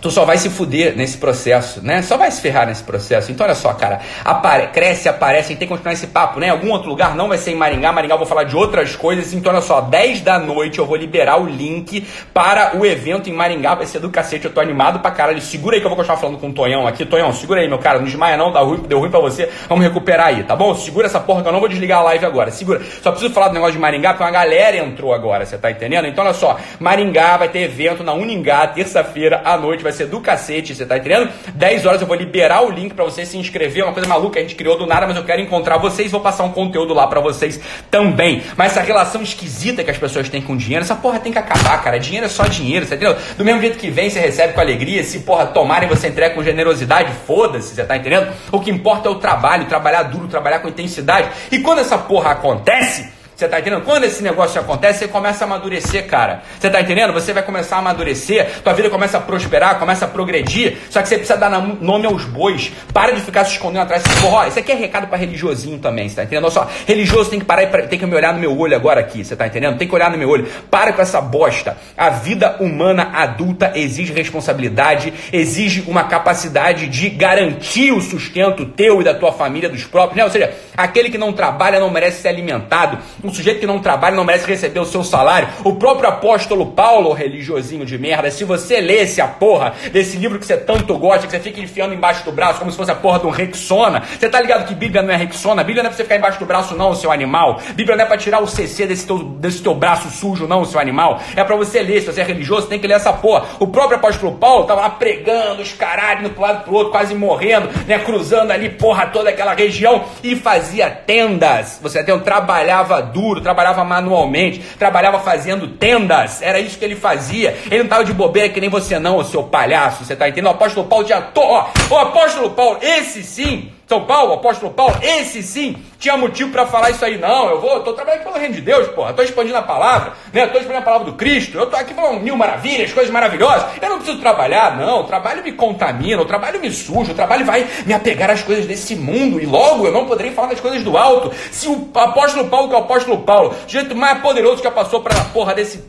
Tu 0.01 0.09
só 0.09 0.25
vai 0.25 0.37
se 0.37 0.49
fuder 0.49 0.95
nesse 0.97 1.17
processo, 1.17 1.81
né? 1.83 2.01
Só 2.01 2.17
vai 2.17 2.31
se 2.31 2.41
ferrar 2.41 2.65
nesse 2.65 2.83
processo. 2.83 3.31
Então, 3.31 3.45
olha 3.45 3.55
só, 3.55 3.73
cara, 3.73 4.01
apare 4.25 4.67
cresce, 4.67 5.07
aparece, 5.07 5.45
a 5.45 5.47
gente 5.49 5.59
tem 5.59 5.67
que 5.67 5.73
continuar 5.73 5.93
esse 5.93 6.07
papo, 6.07 6.39
né? 6.39 6.47
Em 6.47 6.49
algum 6.49 6.71
outro 6.71 6.89
lugar, 6.89 7.15
não 7.15 7.27
vai 7.27 7.37
ser 7.37 7.51
em 7.51 7.55
Maringá. 7.55 7.91
Maringá 7.91 8.15
eu 8.15 8.17
vou 8.17 8.27
falar 8.27 8.43
de 8.43 8.55
outras 8.55 8.95
coisas. 8.95 9.33
Então, 9.33 9.53
olha 9.53 9.61
só, 9.61 9.81
10 9.81 10.21
da 10.21 10.39
noite 10.39 10.79
eu 10.79 10.85
vou 10.85 10.95
liberar 10.95 11.39
o 11.39 11.45
link 11.45 12.05
para 12.33 12.75
o 12.75 12.85
evento 12.85 13.29
em 13.29 13.33
Maringá. 13.33 13.75
Vai 13.75 13.85
ser 13.85 13.99
do 13.99 14.09
cacete, 14.09 14.45
eu 14.45 14.51
tô 14.51 14.59
animado 14.59 14.99
pra 14.99 15.11
caralho. 15.11 15.39
Segura 15.41 15.75
aí 15.75 15.79
que 15.79 15.85
eu 15.85 15.89
vou 15.89 15.97
continuar 15.97 16.17
falando 16.17 16.39
com 16.39 16.49
o 16.49 16.53
Tonhão 16.53 16.87
aqui. 16.87 17.05
Tonhão, 17.05 17.31
segura 17.31 17.61
aí, 17.61 17.67
meu 17.67 17.77
cara. 17.77 17.99
Não 17.99 18.05
desmaia 18.05 18.35
não, 18.37 18.51
dá 18.51 18.61
ruim, 18.61 18.79
deu 18.87 18.99
ruim 18.99 19.11
pra 19.11 19.19
você. 19.19 19.49
Vamos 19.69 19.83
recuperar 19.83 20.27
aí, 20.27 20.43
tá 20.43 20.55
bom? 20.55 20.73
Segura 20.73 21.05
essa 21.05 21.19
porra 21.19 21.43
que 21.43 21.47
eu 21.47 21.53
não 21.53 21.59
vou 21.59 21.69
desligar 21.69 21.99
a 21.99 22.03
live 22.03 22.25
agora. 22.25 22.49
Segura. 22.49 22.81
Só 23.01 23.11
preciso 23.11 23.33
falar 23.33 23.49
do 23.49 23.53
negócio 23.53 23.73
de 23.73 23.79
Maringá, 23.79 24.09
porque 24.09 24.23
uma 24.23 24.31
galera 24.31 24.77
entrou 24.77 25.13
agora, 25.13 25.45
você 25.45 25.57
tá 25.57 25.69
entendendo? 25.69 26.07
Então, 26.07 26.23
olha 26.23 26.33
só, 26.33 26.57
Maringá 26.79 27.37
vai 27.37 27.49
ter 27.49 27.59
evento 27.59 28.03
na 28.03 28.13
Uningá, 28.13 28.65
terça-feira 28.67 29.41
à 29.45 29.57
noite, 29.57 29.83
vai 29.83 29.90
ser 29.91 30.07
do 30.07 30.19
cacete, 30.19 30.75
você 30.75 30.85
tá 30.85 30.97
entendendo? 30.97 31.29
10 31.53 31.85
horas 31.85 32.01
eu 32.01 32.07
vou 32.07 32.15
liberar 32.15 32.63
o 32.63 32.69
link 32.69 32.93
para 32.93 33.03
você 33.03 33.25
se 33.25 33.37
inscrever, 33.37 33.83
é 33.83 33.85
uma 33.85 33.93
coisa 33.93 34.07
maluca, 34.07 34.39
a 34.39 34.41
gente 34.41 34.55
criou 34.55 34.77
do 34.77 34.85
nada, 34.85 35.07
mas 35.07 35.15
eu 35.15 35.23
quero 35.23 35.41
encontrar 35.41 35.77
vocês, 35.77 36.11
vou 36.11 36.21
passar 36.21 36.43
um 36.43 36.51
conteúdo 36.51 36.93
lá 36.93 37.07
para 37.07 37.19
vocês 37.19 37.59
também. 37.89 38.41
Mas 38.55 38.71
essa 38.71 38.81
relação 38.81 39.21
esquisita 39.21 39.83
que 39.83 39.91
as 39.91 39.97
pessoas 39.97 40.29
têm 40.29 40.41
com 40.41 40.55
dinheiro, 40.55 40.83
essa 40.83 40.95
porra 40.95 41.19
tem 41.19 41.31
que 41.31 41.39
acabar, 41.39 41.81
cara. 41.83 41.99
Dinheiro 41.99 42.25
é 42.25 42.29
só 42.29 42.43
dinheiro, 42.43 42.85
você 42.85 42.95
entendeu? 42.95 43.15
Do 43.37 43.45
mesmo 43.45 43.61
jeito 43.61 43.77
que 43.77 43.89
vem, 43.89 44.09
você 44.09 44.19
recebe 44.19 44.53
com 44.53 44.61
alegria, 44.61 45.03
se 45.03 45.19
porra 45.19 45.47
tomarem, 45.47 45.87
você 45.87 46.07
entrega 46.07 46.35
com 46.35 46.43
generosidade, 46.43 47.11
foda-se, 47.25 47.75
você 47.75 47.83
tá 47.83 47.97
entendendo? 47.97 48.31
O 48.51 48.59
que 48.59 48.71
importa 48.71 49.07
é 49.07 49.11
o 49.11 49.15
trabalho, 49.15 49.65
trabalhar 49.65 50.03
duro, 50.03 50.27
trabalhar 50.27 50.59
com 50.59 50.67
intensidade. 50.67 51.29
E 51.51 51.59
quando 51.59 51.79
essa 51.79 51.97
porra 51.97 52.31
acontece, 52.31 53.20
você 53.41 53.47
tá 53.47 53.59
entendendo? 53.59 53.81
Quando 53.81 54.03
esse 54.03 54.21
negócio 54.21 54.61
acontece, 54.61 54.99
você 54.99 55.07
começa 55.07 55.43
a 55.43 55.47
amadurecer, 55.47 56.05
cara. 56.05 56.43
Você 56.59 56.69
tá 56.69 56.79
entendendo? 56.79 57.11
Você 57.13 57.33
vai 57.33 57.41
começar 57.41 57.77
a 57.77 57.79
amadurecer, 57.79 58.61
tua 58.63 58.73
vida 58.73 58.87
começa 58.89 59.17
a 59.17 59.21
prosperar, 59.21 59.79
começa 59.79 60.05
a 60.05 60.07
progredir. 60.07 60.77
Só 60.89 61.01
que 61.01 61.07
você 61.07 61.15
precisa 61.15 61.39
dar 61.39 61.49
nome 61.49 62.05
aos 62.05 62.23
bois. 62.25 62.71
Para 62.93 63.13
de 63.13 63.21
ficar 63.21 63.45
se 63.45 63.53
escondendo 63.53 63.81
atrás 63.81 64.03
desse 64.03 64.21
porra. 64.21 64.47
Isso 64.47 64.59
aqui 64.59 64.71
é 64.71 64.75
recado 64.75 65.07
para 65.07 65.17
religiosinho 65.17 65.79
também, 65.79 66.07
você 66.07 66.17
tá 66.17 66.23
entendendo? 66.23 66.43
Olha 66.43 66.53
só, 66.53 66.69
religioso 66.85 67.31
tem 67.31 67.39
que 67.39 67.45
parar 67.45 67.63
e 67.63 67.87
tem 67.87 67.97
que 67.97 68.05
me 68.05 68.15
olhar 68.15 68.31
no 68.33 68.39
meu 68.39 68.55
olho 68.55 68.75
agora 68.75 68.99
aqui, 68.99 69.25
você 69.25 69.35
tá 69.35 69.47
entendendo? 69.47 69.77
Tem 69.77 69.87
que 69.87 69.95
olhar 69.95 70.11
no 70.11 70.17
meu 70.17 70.29
olho. 70.29 70.47
Para 70.69 70.93
com 70.93 71.01
essa 71.01 71.19
bosta. 71.19 71.77
A 71.97 72.09
vida 72.09 72.57
humana 72.59 73.11
adulta 73.13 73.71
exige 73.73 74.13
responsabilidade, 74.13 75.13
exige 75.33 75.83
uma 75.87 76.03
capacidade 76.03 76.87
de 76.87 77.09
garantir 77.09 77.91
o 77.91 78.01
sustento 78.01 78.65
teu 78.65 79.01
e 79.01 79.03
da 79.03 79.15
tua 79.15 79.31
família, 79.31 79.67
dos 79.67 79.83
próprios, 79.83 80.17
né? 80.17 80.23
Ou 80.23 80.29
seja, 80.29 80.53
aquele 80.77 81.09
que 81.09 81.17
não 81.17 81.33
trabalha 81.33 81.79
não 81.79 81.89
merece 81.89 82.21
ser 82.21 82.27
alimentado. 82.27 82.99
O 83.23 83.30
sujeito 83.33 83.59
que 83.59 83.67
não 83.67 83.79
trabalha 83.79 84.15
não 84.15 84.23
merece 84.23 84.45
receber 84.47 84.79
o 84.79 84.85
seu 84.85 85.03
salário. 85.03 85.47
O 85.63 85.75
próprio 85.75 86.09
apóstolo 86.09 86.67
Paulo, 86.67 87.13
religiosinho 87.13 87.85
de 87.85 87.97
merda, 87.97 88.29
se 88.31 88.43
você 88.43 88.79
lesse 88.79 89.21
a 89.21 89.27
porra 89.27 89.73
desse 89.91 90.17
livro 90.17 90.39
que 90.39 90.45
você 90.45 90.57
tanto 90.57 90.97
gosta, 90.97 91.25
que 91.25 91.31
você 91.31 91.39
fica 91.39 91.59
enfiando 91.59 91.93
embaixo 91.93 92.23
do 92.25 92.31
braço 92.31 92.59
como 92.59 92.71
se 92.71 92.77
fosse 92.77 92.91
a 92.91 92.95
porra 92.95 93.19
de 93.19 93.27
um 93.27 93.29
Rexona, 93.29 94.03
você 94.19 94.29
tá 94.29 94.39
ligado 94.39 94.67
que 94.67 94.75
Bíblia 94.75 95.01
não 95.01 95.13
é 95.13 95.17
Rexona? 95.17 95.63
Bíblia 95.63 95.83
não 95.83 95.89
é 95.89 95.91
pra 95.91 95.97
você 95.97 96.03
ficar 96.03 96.17
embaixo 96.17 96.39
do 96.39 96.45
braço, 96.45 96.75
não, 96.75 96.93
seu 96.93 97.11
animal. 97.11 97.59
Bíblia 97.75 97.95
não 97.95 98.03
é 98.03 98.07
pra 98.07 98.17
tirar 98.17 98.41
o 98.41 98.47
CC 98.47 98.85
desse 98.85 99.05
teu, 99.05 99.19
desse 99.19 99.61
teu 99.61 99.73
braço 99.73 100.09
sujo, 100.09 100.47
não, 100.47 100.65
seu 100.65 100.79
animal. 100.79 101.21
É 101.35 101.43
pra 101.43 101.55
você 101.55 101.81
ler. 101.81 102.01
Se 102.01 102.07
você 102.07 102.21
é 102.21 102.23
religioso, 102.23 102.67
tem 102.67 102.79
que 102.79 102.87
ler 102.87 102.95
essa 102.95 103.13
porra. 103.13 103.45
O 103.59 103.67
próprio 103.67 103.97
apóstolo 103.97 104.33
Paulo 104.33 104.65
tava 104.65 104.81
lá 104.81 104.89
pregando 104.89 105.61
os 105.61 105.73
caralhos 105.73 106.21
indo 106.21 106.31
pro 106.31 106.41
lado 106.41 106.63
pro 106.63 106.73
outro, 106.73 106.91
quase 106.91 107.15
morrendo, 107.15 107.69
né? 107.87 107.99
Cruzando 107.99 108.51
ali, 108.51 108.69
porra, 108.69 109.07
toda 109.07 109.29
aquela 109.29 109.53
região 109.53 110.03
e 110.23 110.35
fazia 110.35 110.89
tendas. 110.89 111.79
Você 111.81 111.99
até 111.99 112.15
trabalhava 112.19 113.01
duro 113.01 113.20
duro, 113.21 113.39
trabalhava 113.41 113.83
manualmente, 113.83 114.59
trabalhava 114.79 115.19
fazendo 115.19 115.67
tendas, 115.67 116.41
era 116.41 116.59
isso 116.59 116.77
que 116.77 116.85
ele 116.85 116.95
fazia. 116.95 117.55
Ele 117.67 117.77
não 117.77 117.83
estava 117.83 118.03
de 118.03 118.13
bobeira 118.13 118.49
que 118.49 118.59
nem 118.59 118.69
você 118.69 118.97
não, 118.97 119.23
seu 119.23 119.43
palhaço, 119.43 120.03
você 120.03 120.13
está 120.13 120.27
entendendo? 120.27 120.47
O 120.47 120.55
apóstolo 120.55 120.87
Paulo 120.87 121.05
tinha... 121.05 121.21
To... 121.21 121.41
Ó, 121.41 121.69
o 121.89 121.97
apóstolo 121.97 122.49
Paulo, 122.51 122.79
esse 122.81 123.23
sim, 123.23 123.71
São 123.91 124.05
Paulo, 124.05 124.31
apóstolo 124.31 124.71
Paulo, 124.71 124.95
esse 125.01 125.43
sim, 125.43 125.75
tinha 125.99 126.15
motivo 126.15 126.49
para 126.49 126.65
falar 126.65 126.91
isso 126.91 127.03
aí. 127.03 127.17
Não, 127.17 127.49
eu 127.49 127.59
vou, 127.59 127.81
tô 127.81 127.91
trabalhando 127.91 128.23
pelo 128.23 128.37
reino 128.37 128.55
de 128.55 128.61
Deus, 128.61 128.87
porra, 128.87 129.11
tô 129.11 129.21
expandindo 129.21 129.57
a 129.57 129.61
palavra, 129.61 130.13
né? 130.31 130.47
Tô 130.47 130.59
expandindo 130.59 130.77
a 130.77 130.81
palavra 130.81 131.11
do 131.11 131.17
Cristo, 131.17 131.57
eu 131.57 131.65
tô 131.65 131.75
aqui 131.75 131.93
falando 131.93 132.21
mil 132.21 132.37
maravilhas, 132.37 132.93
coisas 132.93 133.11
maravilhosas. 133.11 133.65
Eu 133.81 133.89
não 133.89 133.97
preciso 133.97 134.21
trabalhar, 134.21 134.77
não. 134.77 135.01
O 135.01 135.03
trabalho 135.03 135.43
me 135.43 135.51
contamina, 135.51 136.21
o 136.21 136.25
trabalho 136.25 136.61
me 136.61 136.71
suja, 136.71 137.11
o 137.11 137.15
trabalho 137.15 137.43
vai 137.43 137.67
me 137.85 137.93
apegar 137.93 138.29
às 138.29 138.41
coisas 138.41 138.65
desse 138.65 138.95
mundo 138.95 139.41
e 139.41 139.45
logo 139.45 139.85
eu 139.85 139.91
não 139.91 140.05
poderei 140.05 140.31
falar 140.31 140.47
das 140.47 140.61
coisas 140.61 140.81
do 140.85 140.97
alto. 140.97 141.29
Se 141.51 141.67
o 141.67 141.89
apóstolo 141.93 142.47
Paulo, 142.47 142.69
que 142.69 142.75
é 142.75 142.77
o 142.77 142.83
apóstolo 142.83 143.17
Paulo, 143.23 143.53
jeito 143.67 143.93
mais 143.93 144.21
poderoso 144.21 144.59
que 144.59 144.63
já 144.63 144.71
passou 144.71 145.01
para 145.01 145.21
porra 145.33 145.53
desse 145.53 145.83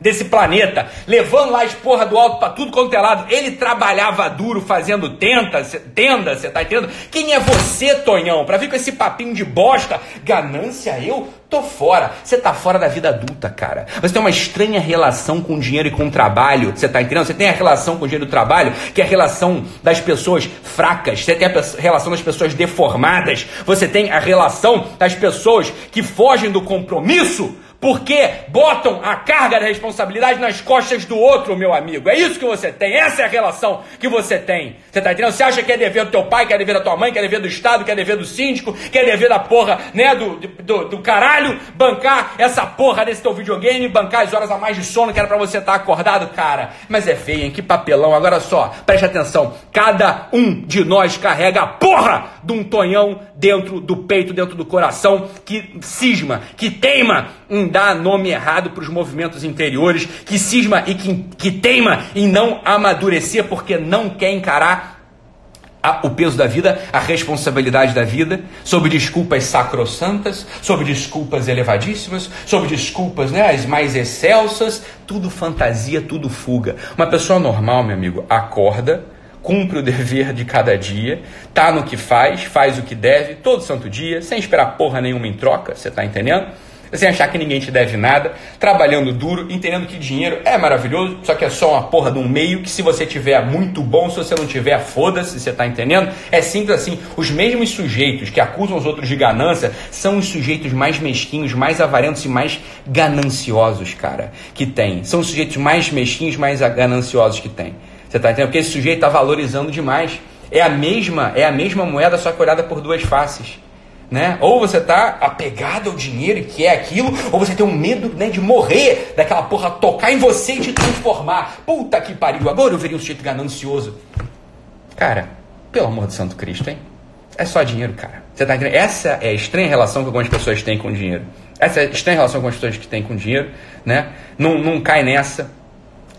desse 0.00 0.26
planeta, 0.26 0.88
levando 1.06 1.52
lá 1.52 1.62
as 1.62 1.74
porra 1.74 2.06
do 2.06 2.16
alto 2.16 2.38
para 2.38 2.50
tudo 2.50 2.72
quanto 2.72 2.94
é 2.94 3.00
lado. 3.00 3.32
Ele 3.32 3.52
trabalhava 3.52 4.28
duro 4.28 4.60
fazendo 4.60 5.10
tenda, 5.10 5.62
tenda, 5.94 6.36
você 6.36 6.48
tá 6.48 6.62
entendendo? 6.62 6.90
Quem 7.10 7.32
é 7.32 7.40
você, 7.40 7.94
Tonhão, 7.96 8.44
para 8.44 8.56
vir 8.56 8.68
com 8.68 8.76
esse 8.76 8.92
papinho 8.92 9.34
de 9.34 9.44
bosta? 9.44 10.00
Ganância 10.24 10.98
eu? 11.00 11.28
Tô 11.48 11.62
fora. 11.62 12.12
Você 12.22 12.36
tá 12.36 12.52
fora 12.52 12.78
da 12.78 12.88
vida 12.88 13.08
adulta, 13.08 13.48
cara. 13.48 13.86
Você 14.02 14.12
tem 14.12 14.20
uma 14.20 14.28
estranha 14.28 14.78
relação 14.78 15.40
com 15.40 15.54
o 15.54 15.60
dinheiro 15.60 15.88
e 15.88 15.90
com 15.90 16.06
o 16.06 16.10
trabalho. 16.10 16.72
Você 16.76 16.86
tá 16.86 17.00
entendendo? 17.00 17.24
Você 17.24 17.32
tem 17.32 17.48
a 17.48 17.52
relação 17.52 17.96
com 17.96 18.04
o 18.04 18.08
dinheiro 18.08 18.26
e 18.26 18.28
o 18.28 18.30
trabalho, 18.30 18.74
que 18.94 19.00
é 19.00 19.04
a 19.04 19.08
relação 19.08 19.64
das 19.82 19.98
pessoas 19.98 20.46
fracas. 20.62 21.24
Você 21.24 21.34
tem 21.34 21.48
a 21.48 21.80
relação 21.80 22.10
das 22.10 22.20
pessoas 22.20 22.52
deformadas. 22.52 23.46
Você 23.64 23.88
tem 23.88 24.10
a 24.10 24.18
relação 24.18 24.88
das 24.98 25.14
pessoas 25.14 25.72
que 25.90 26.02
fogem 26.02 26.50
do 26.50 26.60
compromisso 26.60 27.56
porque 27.80 28.28
botam 28.48 29.00
a 29.04 29.16
carga 29.16 29.60
da 29.60 29.66
responsabilidade 29.66 30.40
nas 30.40 30.60
costas 30.60 31.04
do 31.04 31.16
outro, 31.16 31.56
meu 31.56 31.72
amigo. 31.72 32.08
É 32.08 32.16
isso 32.16 32.38
que 32.38 32.44
você 32.44 32.72
tem, 32.72 32.94
essa 32.94 33.22
é 33.22 33.24
a 33.24 33.28
relação 33.28 33.82
que 34.00 34.08
você 34.08 34.38
tem. 34.38 34.76
Você 34.90 35.00
tá 35.00 35.12
entendendo? 35.12 35.32
Você 35.32 35.42
acha 35.42 35.62
que 35.62 35.70
é 35.70 35.76
dever 35.76 36.06
do 36.06 36.10
teu 36.10 36.24
pai, 36.24 36.46
que 36.46 36.52
é 36.52 36.58
dever 36.58 36.74
da 36.74 36.80
tua 36.80 36.96
mãe, 36.96 37.12
que 37.12 37.18
é 37.18 37.22
dever 37.22 37.40
do 37.40 37.46
Estado, 37.46 37.84
que 37.84 37.90
é 37.90 37.94
dever 37.94 38.16
do 38.16 38.24
síndico, 38.24 38.72
que 38.72 38.98
é 38.98 39.04
dever 39.04 39.28
da 39.28 39.38
porra, 39.38 39.78
né, 39.94 40.14
do, 40.14 40.36
do, 40.36 40.88
do 40.88 40.98
caralho, 40.98 41.58
bancar 41.74 42.34
essa 42.38 42.66
porra 42.66 43.04
desse 43.04 43.22
teu 43.22 43.32
videogame, 43.32 43.86
bancar 43.88 44.22
as 44.22 44.32
horas 44.32 44.50
a 44.50 44.58
mais 44.58 44.76
de 44.76 44.84
sono 44.84 45.12
que 45.12 45.18
era 45.18 45.28
pra 45.28 45.36
você 45.36 45.58
estar 45.58 45.72
tá 45.72 45.78
acordado, 45.78 46.34
cara. 46.34 46.70
Mas 46.88 47.06
é 47.06 47.14
feio, 47.14 47.44
hein? 47.44 47.50
Que 47.50 47.62
papelão. 47.62 48.14
Agora 48.14 48.40
só, 48.40 48.74
preste 48.84 49.04
atenção. 49.04 49.54
Cada 49.72 50.28
um 50.32 50.62
de 50.66 50.84
nós 50.84 51.16
carrega 51.16 51.62
a 51.62 51.66
porra 51.66 52.30
de 52.42 52.52
um 52.52 52.64
tonhão 52.64 53.20
dentro 53.36 53.80
do 53.80 53.96
peito, 53.96 54.32
dentro 54.32 54.56
do 54.56 54.64
coração, 54.64 55.28
que 55.44 55.78
cisma, 55.80 56.42
que 56.56 56.70
teima 56.70 57.28
em 57.50 57.66
dar 57.66 57.94
nome 57.94 58.30
errado 58.30 58.70
para 58.70 58.82
os 58.82 58.88
movimentos 58.88 59.44
interiores, 59.44 60.06
que 60.24 60.38
cisma 60.38 60.84
e 60.86 60.94
que, 60.94 61.14
que 61.36 61.50
teima 61.50 62.04
em 62.14 62.28
não 62.28 62.60
amadurecer 62.64 63.44
porque 63.44 63.78
não 63.78 64.10
quer 64.10 64.32
encarar 64.32 64.98
a, 65.82 66.06
o 66.06 66.10
peso 66.10 66.36
da 66.36 66.46
vida, 66.46 66.80
a 66.92 66.98
responsabilidade 66.98 67.94
da 67.94 68.04
vida, 68.04 68.40
sob 68.64 68.88
desculpas 68.88 69.44
sacrossantas, 69.44 70.46
sob 70.60 70.84
desculpas 70.84 71.48
elevadíssimas, 71.48 72.28
sob 72.44 72.66
desculpas 72.66 73.30
né, 73.30 73.50
as 73.50 73.64
mais 73.64 73.94
excelsas, 73.94 74.82
tudo 75.06 75.30
fantasia, 75.30 76.00
tudo 76.00 76.28
fuga. 76.28 76.76
Uma 76.96 77.06
pessoa 77.06 77.38
normal, 77.38 77.82
meu 77.82 77.94
amigo, 77.94 78.24
acorda, 78.28 79.04
cumpre 79.42 79.78
o 79.78 79.82
dever 79.82 80.32
de 80.32 80.44
cada 80.44 80.76
dia, 80.76 81.22
tá 81.54 81.72
no 81.72 81.84
que 81.84 81.96
faz, 81.96 82.44
faz 82.44 82.78
o 82.78 82.82
que 82.82 82.94
deve, 82.94 83.36
todo 83.36 83.62
santo 83.62 83.88
dia, 83.88 84.20
sem 84.20 84.38
esperar 84.38 84.76
porra 84.76 85.00
nenhuma 85.00 85.26
em 85.26 85.34
troca, 85.34 85.74
você 85.74 85.90
tá 85.90 86.04
entendendo? 86.04 86.48
Sem 86.92 87.08
achar 87.08 87.28
que 87.28 87.38
ninguém 87.38 87.60
te 87.60 87.70
deve 87.70 87.96
nada, 87.96 88.32
trabalhando 88.58 89.12
duro, 89.12 89.46
entendendo 89.50 89.86
que 89.86 89.96
dinheiro 89.96 90.38
é 90.44 90.56
maravilhoso, 90.56 91.18
só 91.22 91.34
que 91.34 91.44
é 91.44 91.50
só 91.50 91.72
uma 91.72 91.82
porra 91.84 92.10
de 92.10 92.18
um 92.18 92.28
meio 92.28 92.62
que 92.62 92.70
se 92.70 92.82
você 92.82 93.04
tiver 93.04 93.44
muito 93.44 93.82
bom, 93.82 94.10
se 94.10 94.16
você 94.16 94.34
não 94.34 94.46
tiver, 94.46 94.78
foda-se, 94.80 95.38
você 95.38 95.52
tá 95.52 95.66
entendendo? 95.66 96.10
É 96.30 96.40
simples 96.40 96.80
assim, 96.80 96.98
os 97.16 97.30
mesmos 97.30 97.70
sujeitos 97.70 98.30
que 98.30 98.40
acusam 98.40 98.76
os 98.76 98.86
outros 98.86 99.08
de 99.08 99.16
ganância 99.16 99.72
são 99.90 100.18
os 100.18 100.26
sujeitos 100.26 100.72
mais 100.72 100.98
mesquinhos, 100.98 101.52
mais 101.52 101.80
avarentos 101.80 102.24
e 102.24 102.28
mais 102.28 102.60
gananciosos, 102.86 103.94
cara, 103.94 104.32
que 104.54 104.66
tem. 104.66 105.04
São 105.04 105.20
os 105.20 105.28
sujeitos 105.28 105.56
mais 105.56 105.90
mesquinhos, 105.90 106.36
mais 106.36 106.60
gananciosos 106.60 107.40
que 107.40 107.48
tem. 107.48 107.74
Você 108.08 108.18
tá 108.18 108.30
entendendo? 108.30 108.46
Porque 108.48 108.58
esse 108.58 108.70
sujeito 108.70 109.00
tá 109.00 109.08
valorizando 109.08 109.70
demais. 109.70 110.18
É 110.50 110.62
a 110.62 110.68
mesma, 110.68 111.32
é 111.36 111.44
a 111.44 111.52
mesma 111.52 111.84
moeda, 111.84 112.16
só 112.16 112.32
que 112.32 112.40
olhada 112.40 112.62
por 112.62 112.80
duas 112.80 113.02
faces. 113.02 113.58
Né? 114.10 114.38
Ou 114.40 114.58
você 114.58 114.78
está 114.78 115.18
apegado 115.20 115.90
ao 115.90 115.96
dinheiro 115.96 116.38
e 116.38 116.44
quer 116.44 116.70
aquilo, 116.70 117.12
ou 117.30 117.38
você 117.38 117.54
tem 117.54 117.64
um 117.64 117.72
medo 117.72 118.08
né, 118.16 118.30
de 118.30 118.40
morrer, 118.40 119.12
daquela 119.14 119.42
porra 119.42 119.70
tocar 119.70 120.10
em 120.10 120.18
você 120.18 120.54
e 120.54 120.60
te 120.60 120.72
transformar. 120.72 121.58
Puta 121.66 122.00
que 122.00 122.14
pariu, 122.14 122.48
agora 122.48 122.72
eu 122.72 122.78
veria 122.78 122.96
um 122.96 123.00
sujeito 123.00 123.22
ganancioso. 123.22 123.98
Cara, 124.96 125.28
pelo 125.70 125.88
amor 125.88 126.06
de 126.06 126.14
Santo 126.14 126.36
Cristo, 126.36 126.70
hein? 126.70 126.78
É 127.36 127.44
só 127.44 127.62
dinheiro, 127.62 127.92
cara. 127.92 128.22
Tá? 128.36 128.54
Essa 128.72 129.18
é 129.20 129.28
a 129.28 129.32
estranha 129.32 129.68
relação 129.68 130.02
que 130.02 130.06
algumas 130.06 130.28
pessoas 130.28 130.62
têm 130.62 130.78
com 130.78 130.88
o 130.88 130.92
dinheiro. 130.92 131.24
Essa 131.60 131.80
é 131.80 131.86
a 131.86 131.90
estranha 131.90 132.16
relação 132.16 132.40
que 132.40 132.46
algumas 132.46 132.54
pessoas 132.54 132.76
que 132.76 132.86
têm 132.88 133.02
com 133.02 133.14
o 133.14 133.16
dinheiro, 133.16 133.50
né? 133.84 134.08
Não, 134.36 134.58
não 134.58 134.80
cai 134.80 135.04
nessa. 135.04 135.50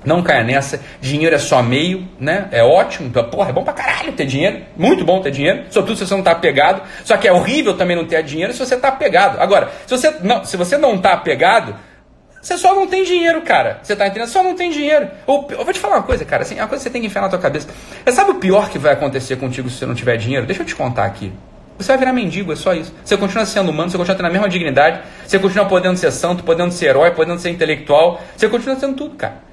Não 0.03 0.23
caia 0.23 0.43
nessa. 0.43 0.79
Dinheiro 1.01 1.35
é 1.35 1.39
só 1.39 1.61
meio, 1.61 2.07
né? 2.19 2.47
É 2.51 2.63
ótimo. 2.63 3.11
Porra, 3.11 3.49
é 3.49 3.53
bom 3.53 3.63
pra 3.63 3.73
caralho 3.73 4.11
ter 4.13 4.25
dinheiro. 4.25 4.61
Muito 4.77 5.03
bom 5.03 5.21
ter 5.21 5.31
dinheiro. 5.31 5.65
Sobretudo 5.69 5.97
se 5.97 6.07
você 6.07 6.15
não 6.15 6.23
tá 6.23 6.31
apegado. 6.31 6.81
Só 7.03 7.17
que 7.17 7.27
é 7.27 7.33
horrível 7.33 7.75
também 7.75 7.95
não 7.95 8.05
ter 8.05 8.23
dinheiro 8.23 8.53
se 8.53 8.59
você 8.59 8.77
tá 8.77 8.87
apegado. 8.87 9.39
Agora, 9.41 9.69
se 9.85 9.97
você 9.97 10.15
não, 10.21 10.43
se 10.45 10.55
você 10.55 10.77
não 10.77 10.97
tá 10.97 11.13
apegado, 11.13 11.75
Você 12.41 12.57
só 12.57 12.73
não 12.73 12.87
tem 12.87 13.03
dinheiro, 13.03 13.41
cara. 13.41 13.79
Você 13.83 13.95
tá 13.95 14.07
entendendo? 14.07 14.29
Só 14.29 14.41
não 14.41 14.55
tem 14.55 14.71
dinheiro. 14.71 15.09
eu 15.27 15.63
vou 15.65 15.73
te 15.73 15.79
falar 15.79 15.97
uma 15.97 16.03
coisa, 16.03 16.23
cara. 16.23 16.43
Assim, 16.43 16.55
uma 16.55 16.67
coisa 16.67 16.81
que 16.81 16.83
você 16.83 16.89
tem 16.89 17.01
que 17.01 17.07
enfiar 17.07 17.21
na 17.21 17.29
tua 17.29 17.39
cabeça. 17.39 17.67
Você 18.05 18.11
sabe 18.13 18.31
o 18.31 18.35
pior 18.35 18.69
que 18.69 18.79
vai 18.79 18.93
acontecer 18.93 19.35
contigo 19.35 19.69
se 19.69 19.77
você 19.77 19.85
não 19.85 19.93
tiver 19.93 20.15
dinheiro? 20.15 20.45
Deixa 20.45 20.61
eu 20.61 20.65
te 20.65 20.73
contar 20.73 21.03
aqui. 21.05 21.33
Você 21.77 21.89
vai 21.89 21.97
virar 21.97 22.13
mendigo, 22.13 22.51
é 22.51 22.55
só 22.55 22.73
isso. 22.73 22.93
Você 23.03 23.15
continua 23.17 23.45
sendo 23.45 23.71
humano, 23.71 23.89
você 23.89 23.97
continua 23.97 24.15
tendo 24.17 24.25
a 24.25 24.31
mesma 24.31 24.49
dignidade, 24.49 25.01
você 25.25 25.39
continua 25.39 25.65
podendo 25.65 25.97
ser 25.97 26.11
santo, 26.11 26.43
podendo 26.43 26.73
ser 26.73 26.87
herói, 26.87 27.11
podendo 27.11 27.39
ser 27.39 27.49
intelectual. 27.49 28.21
Você 28.35 28.49
continua 28.49 28.77
sendo 28.77 28.95
tudo, 28.95 29.15
cara. 29.15 29.48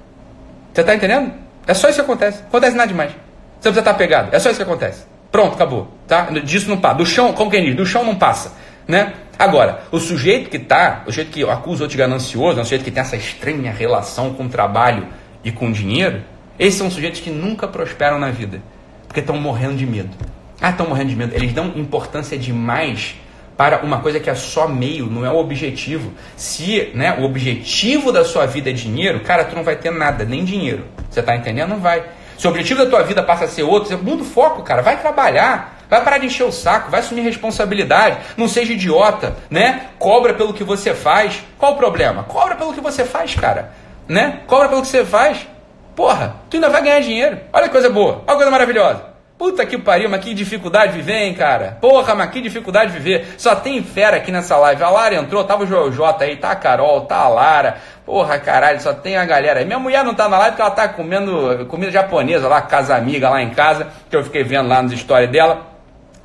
Você 0.77 0.83
tá 0.83 0.93
entendendo? 0.93 1.33
É 1.65 1.73
só 1.73 1.89
isso 1.89 1.95
que 1.95 2.01
acontece. 2.01 2.43
Acontece 2.43 2.77
nada 2.77 2.87
demais. 2.87 3.11
Você 3.11 3.61
precisa 3.61 3.79
estar 3.79 3.95
pegado. 3.95 4.29
É 4.31 4.37
só 4.37 4.51
isso 4.51 4.57
que 4.57 4.63
acontece. 4.63 5.05
Pronto, 5.31 5.55
acabou. 5.55 5.91
Tá? 6.07 6.25
Disso 6.43 6.69
não 6.69 6.77
passa. 6.77 6.97
Do 6.97 7.05
chão, 7.05 7.33
como 7.33 7.49
quem 7.49 7.65
diz, 7.65 7.75
do 7.75 7.83
chão 7.83 8.03
não 8.03 8.15
passa. 8.15 8.53
Né? 8.87 9.13
Agora, 9.39 9.79
o 9.91 9.99
sujeito 9.99 10.51
que 10.51 10.59
tá, 10.59 11.01
o 11.07 11.09
sujeito 11.09 11.31
que 11.31 11.41
acusa 11.41 11.85
outro 11.85 11.87
de 11.87 11.97
ganancioso, 11.97 12.59
é 12.59 12.61
um 12.61 12.63
sujeito 12.63 12.83
que 12.83 12.91
tem 12.91 13.01
essa 13.01 13.15
estranha 13.15 13.71
relação 13.71 14.35
com 14.35 14.45
o 14.45 14.49
trabalho 14.49 15.07
e 15.43 15.51
com 15.51 15.69
o 15.69 15.73
dinheiro, 15.73 16.21
esses 16.59 16.75
são 16.75 16.91
sujeitos 16.91 17.21
que 17.21 17.31
nunca 17.31 17.67
prosperam 17.67 18.19
na 18.19 18.29
vida, 18.29 18.61
porque 19.07 19.19
estão 19.19 19.35
morrendo 19.35 19.77
de 19.77 19.85
medo. 19.87 20.11
Ah, 20.61 20.69
estão 20.69 20.87
morrendo 20.87 21.09
de 21.09 21.15
medo. 21.15 21.35
Eles 21.35 21.53
dão 21.53 21.73
importância 21.75 22.37
demais 22.37 23.15
para 23.57 23.79
uma 23.79 23.99
coisa 23.99 24.19
que 24.19 24.29
é 24.29 24.35
só 24.35 24.67
meio, 24.67 25.07
não 25.07 25.25
é 25.25 25.31
o 25.31 25.37
objetivo. 25.37 26.13
Se 26.35 26.91
né, 26.93 27.17
o 27.19 27.23
objetivo 27.23 28.11
da 28.11 28.23
sua 28.23 28.45
vida 28.45 28.69
é 28.69 28.73
dinheiro, 28.73 29.21
cara, 29.21 29.43
tu 29.43 29.55
não 29.55 29.63
vai 29.63 29.75
ter 29.75 29.91
nada, 29.91 30.23
nem 30.23 30.45
dinheiro. 30.45 30.85
Você 31.09 31.19
está 31.21 31.35
entendendo? 31.35 31.69
Não 31.69 31.79
vai. 31.79 32.03
Se 32.37 32.45
o 32.45 32.51
objetivo 32.51 32.83
da 32.83 32.89
tua 32.89 33.01
vida 33.01 33.23
passa 33.23 33.45
a 33.45 33.47
ser 33.47 33.63
outro, 33.63 33.89
você 33.89 33.95
muda 33.95 34.21
o 34.21 34.25
foco, 34.25 34.61
cara. 34.61 34.83
Vai 34.83 35.01
trabalhar. 35.01 35.75
Vai 35.89 36.03
parar 36.03 36.17
de 36.17 36.25
encher 36.25 36.43
o 36.43 36.51
saco, 36.51 36.91
vai 36.91 36.99
assumir 36.99 37.21
responsabilidade, 37.21 38.17
não 38.35 38.47
seja 38.47 38.73
idiota, 38.73 39.37
né? 39.49 39.87
Cobra 39.97 40.33
pelo 40.33 40.53
que 40.53 40.63
você 40.63 40.93
faz. 40.93 41.41
Qual 41.57 41.73
o 41.73 41.77
problema? 41.77 42.23
Cobra 42.23 42.55
pelo 42.55 42.73
que 42.73 42.81
você 42.81 43.05
faz, 43.05 43.33
cara. 43.35 43.71
Né? 44.05 44.41
Cobra 44.47 44.67
pelo 44.67 44.81
que 44.81 44.87
você 44.89 45.05
faz. 45.05 45.47
Porra, 45.95 46.35
tu 46.49 46.57
ainda 46.57 46.69
vai 46.69 46.83
ganhar 46.83 46.99
dinheiro. 46.99 47.39
Olha 47.53 47.67
que 47.67 47.71
coisa 47.71 47.89
boa, 47.89 48.15
olha 48.15 48.25
que 48.25 48.35
coisa 48.35 48.51
maravilhosa. 48.51 49.06
Puta 49.37 49.65
que 49.67 49.77
pariu, 49.77 50.09
mas 50.09 50.23
que 50.23 50.33
dificuldade 50.33 50.93
viver, 50.93 51.25
hein, 51.25 51.33
cara? 51.33 51.77
Porra, 51.79 52.15
mas 52.15 52.31
que 52.31 52.41
dificuldade 52.41 52.91
viver. 52.91 53.35
Só 53.37 53.55
tem 53.55 53.83
fera 53.83 54.17
aqui 54.17 54.31
nessa 54.31 54.57
live. 54.57 54.81
A 54.81 54.89
Lara 54.89 55.15
entrou, 55.15 55.43
tava 55.43 55.63
o 55.63 55.67
Joel 55.67 55.91
J 55.91 56.23
aí, 56.23 56.35
tá 56.37 56.51
a 56.51 56.55
Carol, 56.55 57.01
tá 57.01 57.17
a 57.17 57.27
Lara. 57.27 57.77
Porra, 58.03 58.39
caralho, 58.39 58.81
só 58.81 58.93
tem 58.93 59.15
a 59.15 59.25
galera 59.25 59.59
aí. 59.59 59.65
Minha 59.65 59.77
mulher 59.77 60.03
não 60.03 60.15
tá 60.15 60.27
na 60.27 60.39
live 60.39 60.51
porque 60.51 60.61
ela 60.63 60.71
tá 60.71 60.87
comendo 60.87 61.67
comida 61.67 61.91
japonesa 61.91 62.47
lá, 62.47 62.61
casa 62.61 62.95
amiga 62.95 63.29
lá 63.29 63.41
em 63.43 63.51
casa, 63.51 63.87
que 64.09 64.15
eu 64.15 64.23
fiquei 64.23 64.43
vendo 64.43 64.69
lá 64.69 64.81
nas 64.81 64.91
histórias 64.91 65.29
dela 65.29 65.77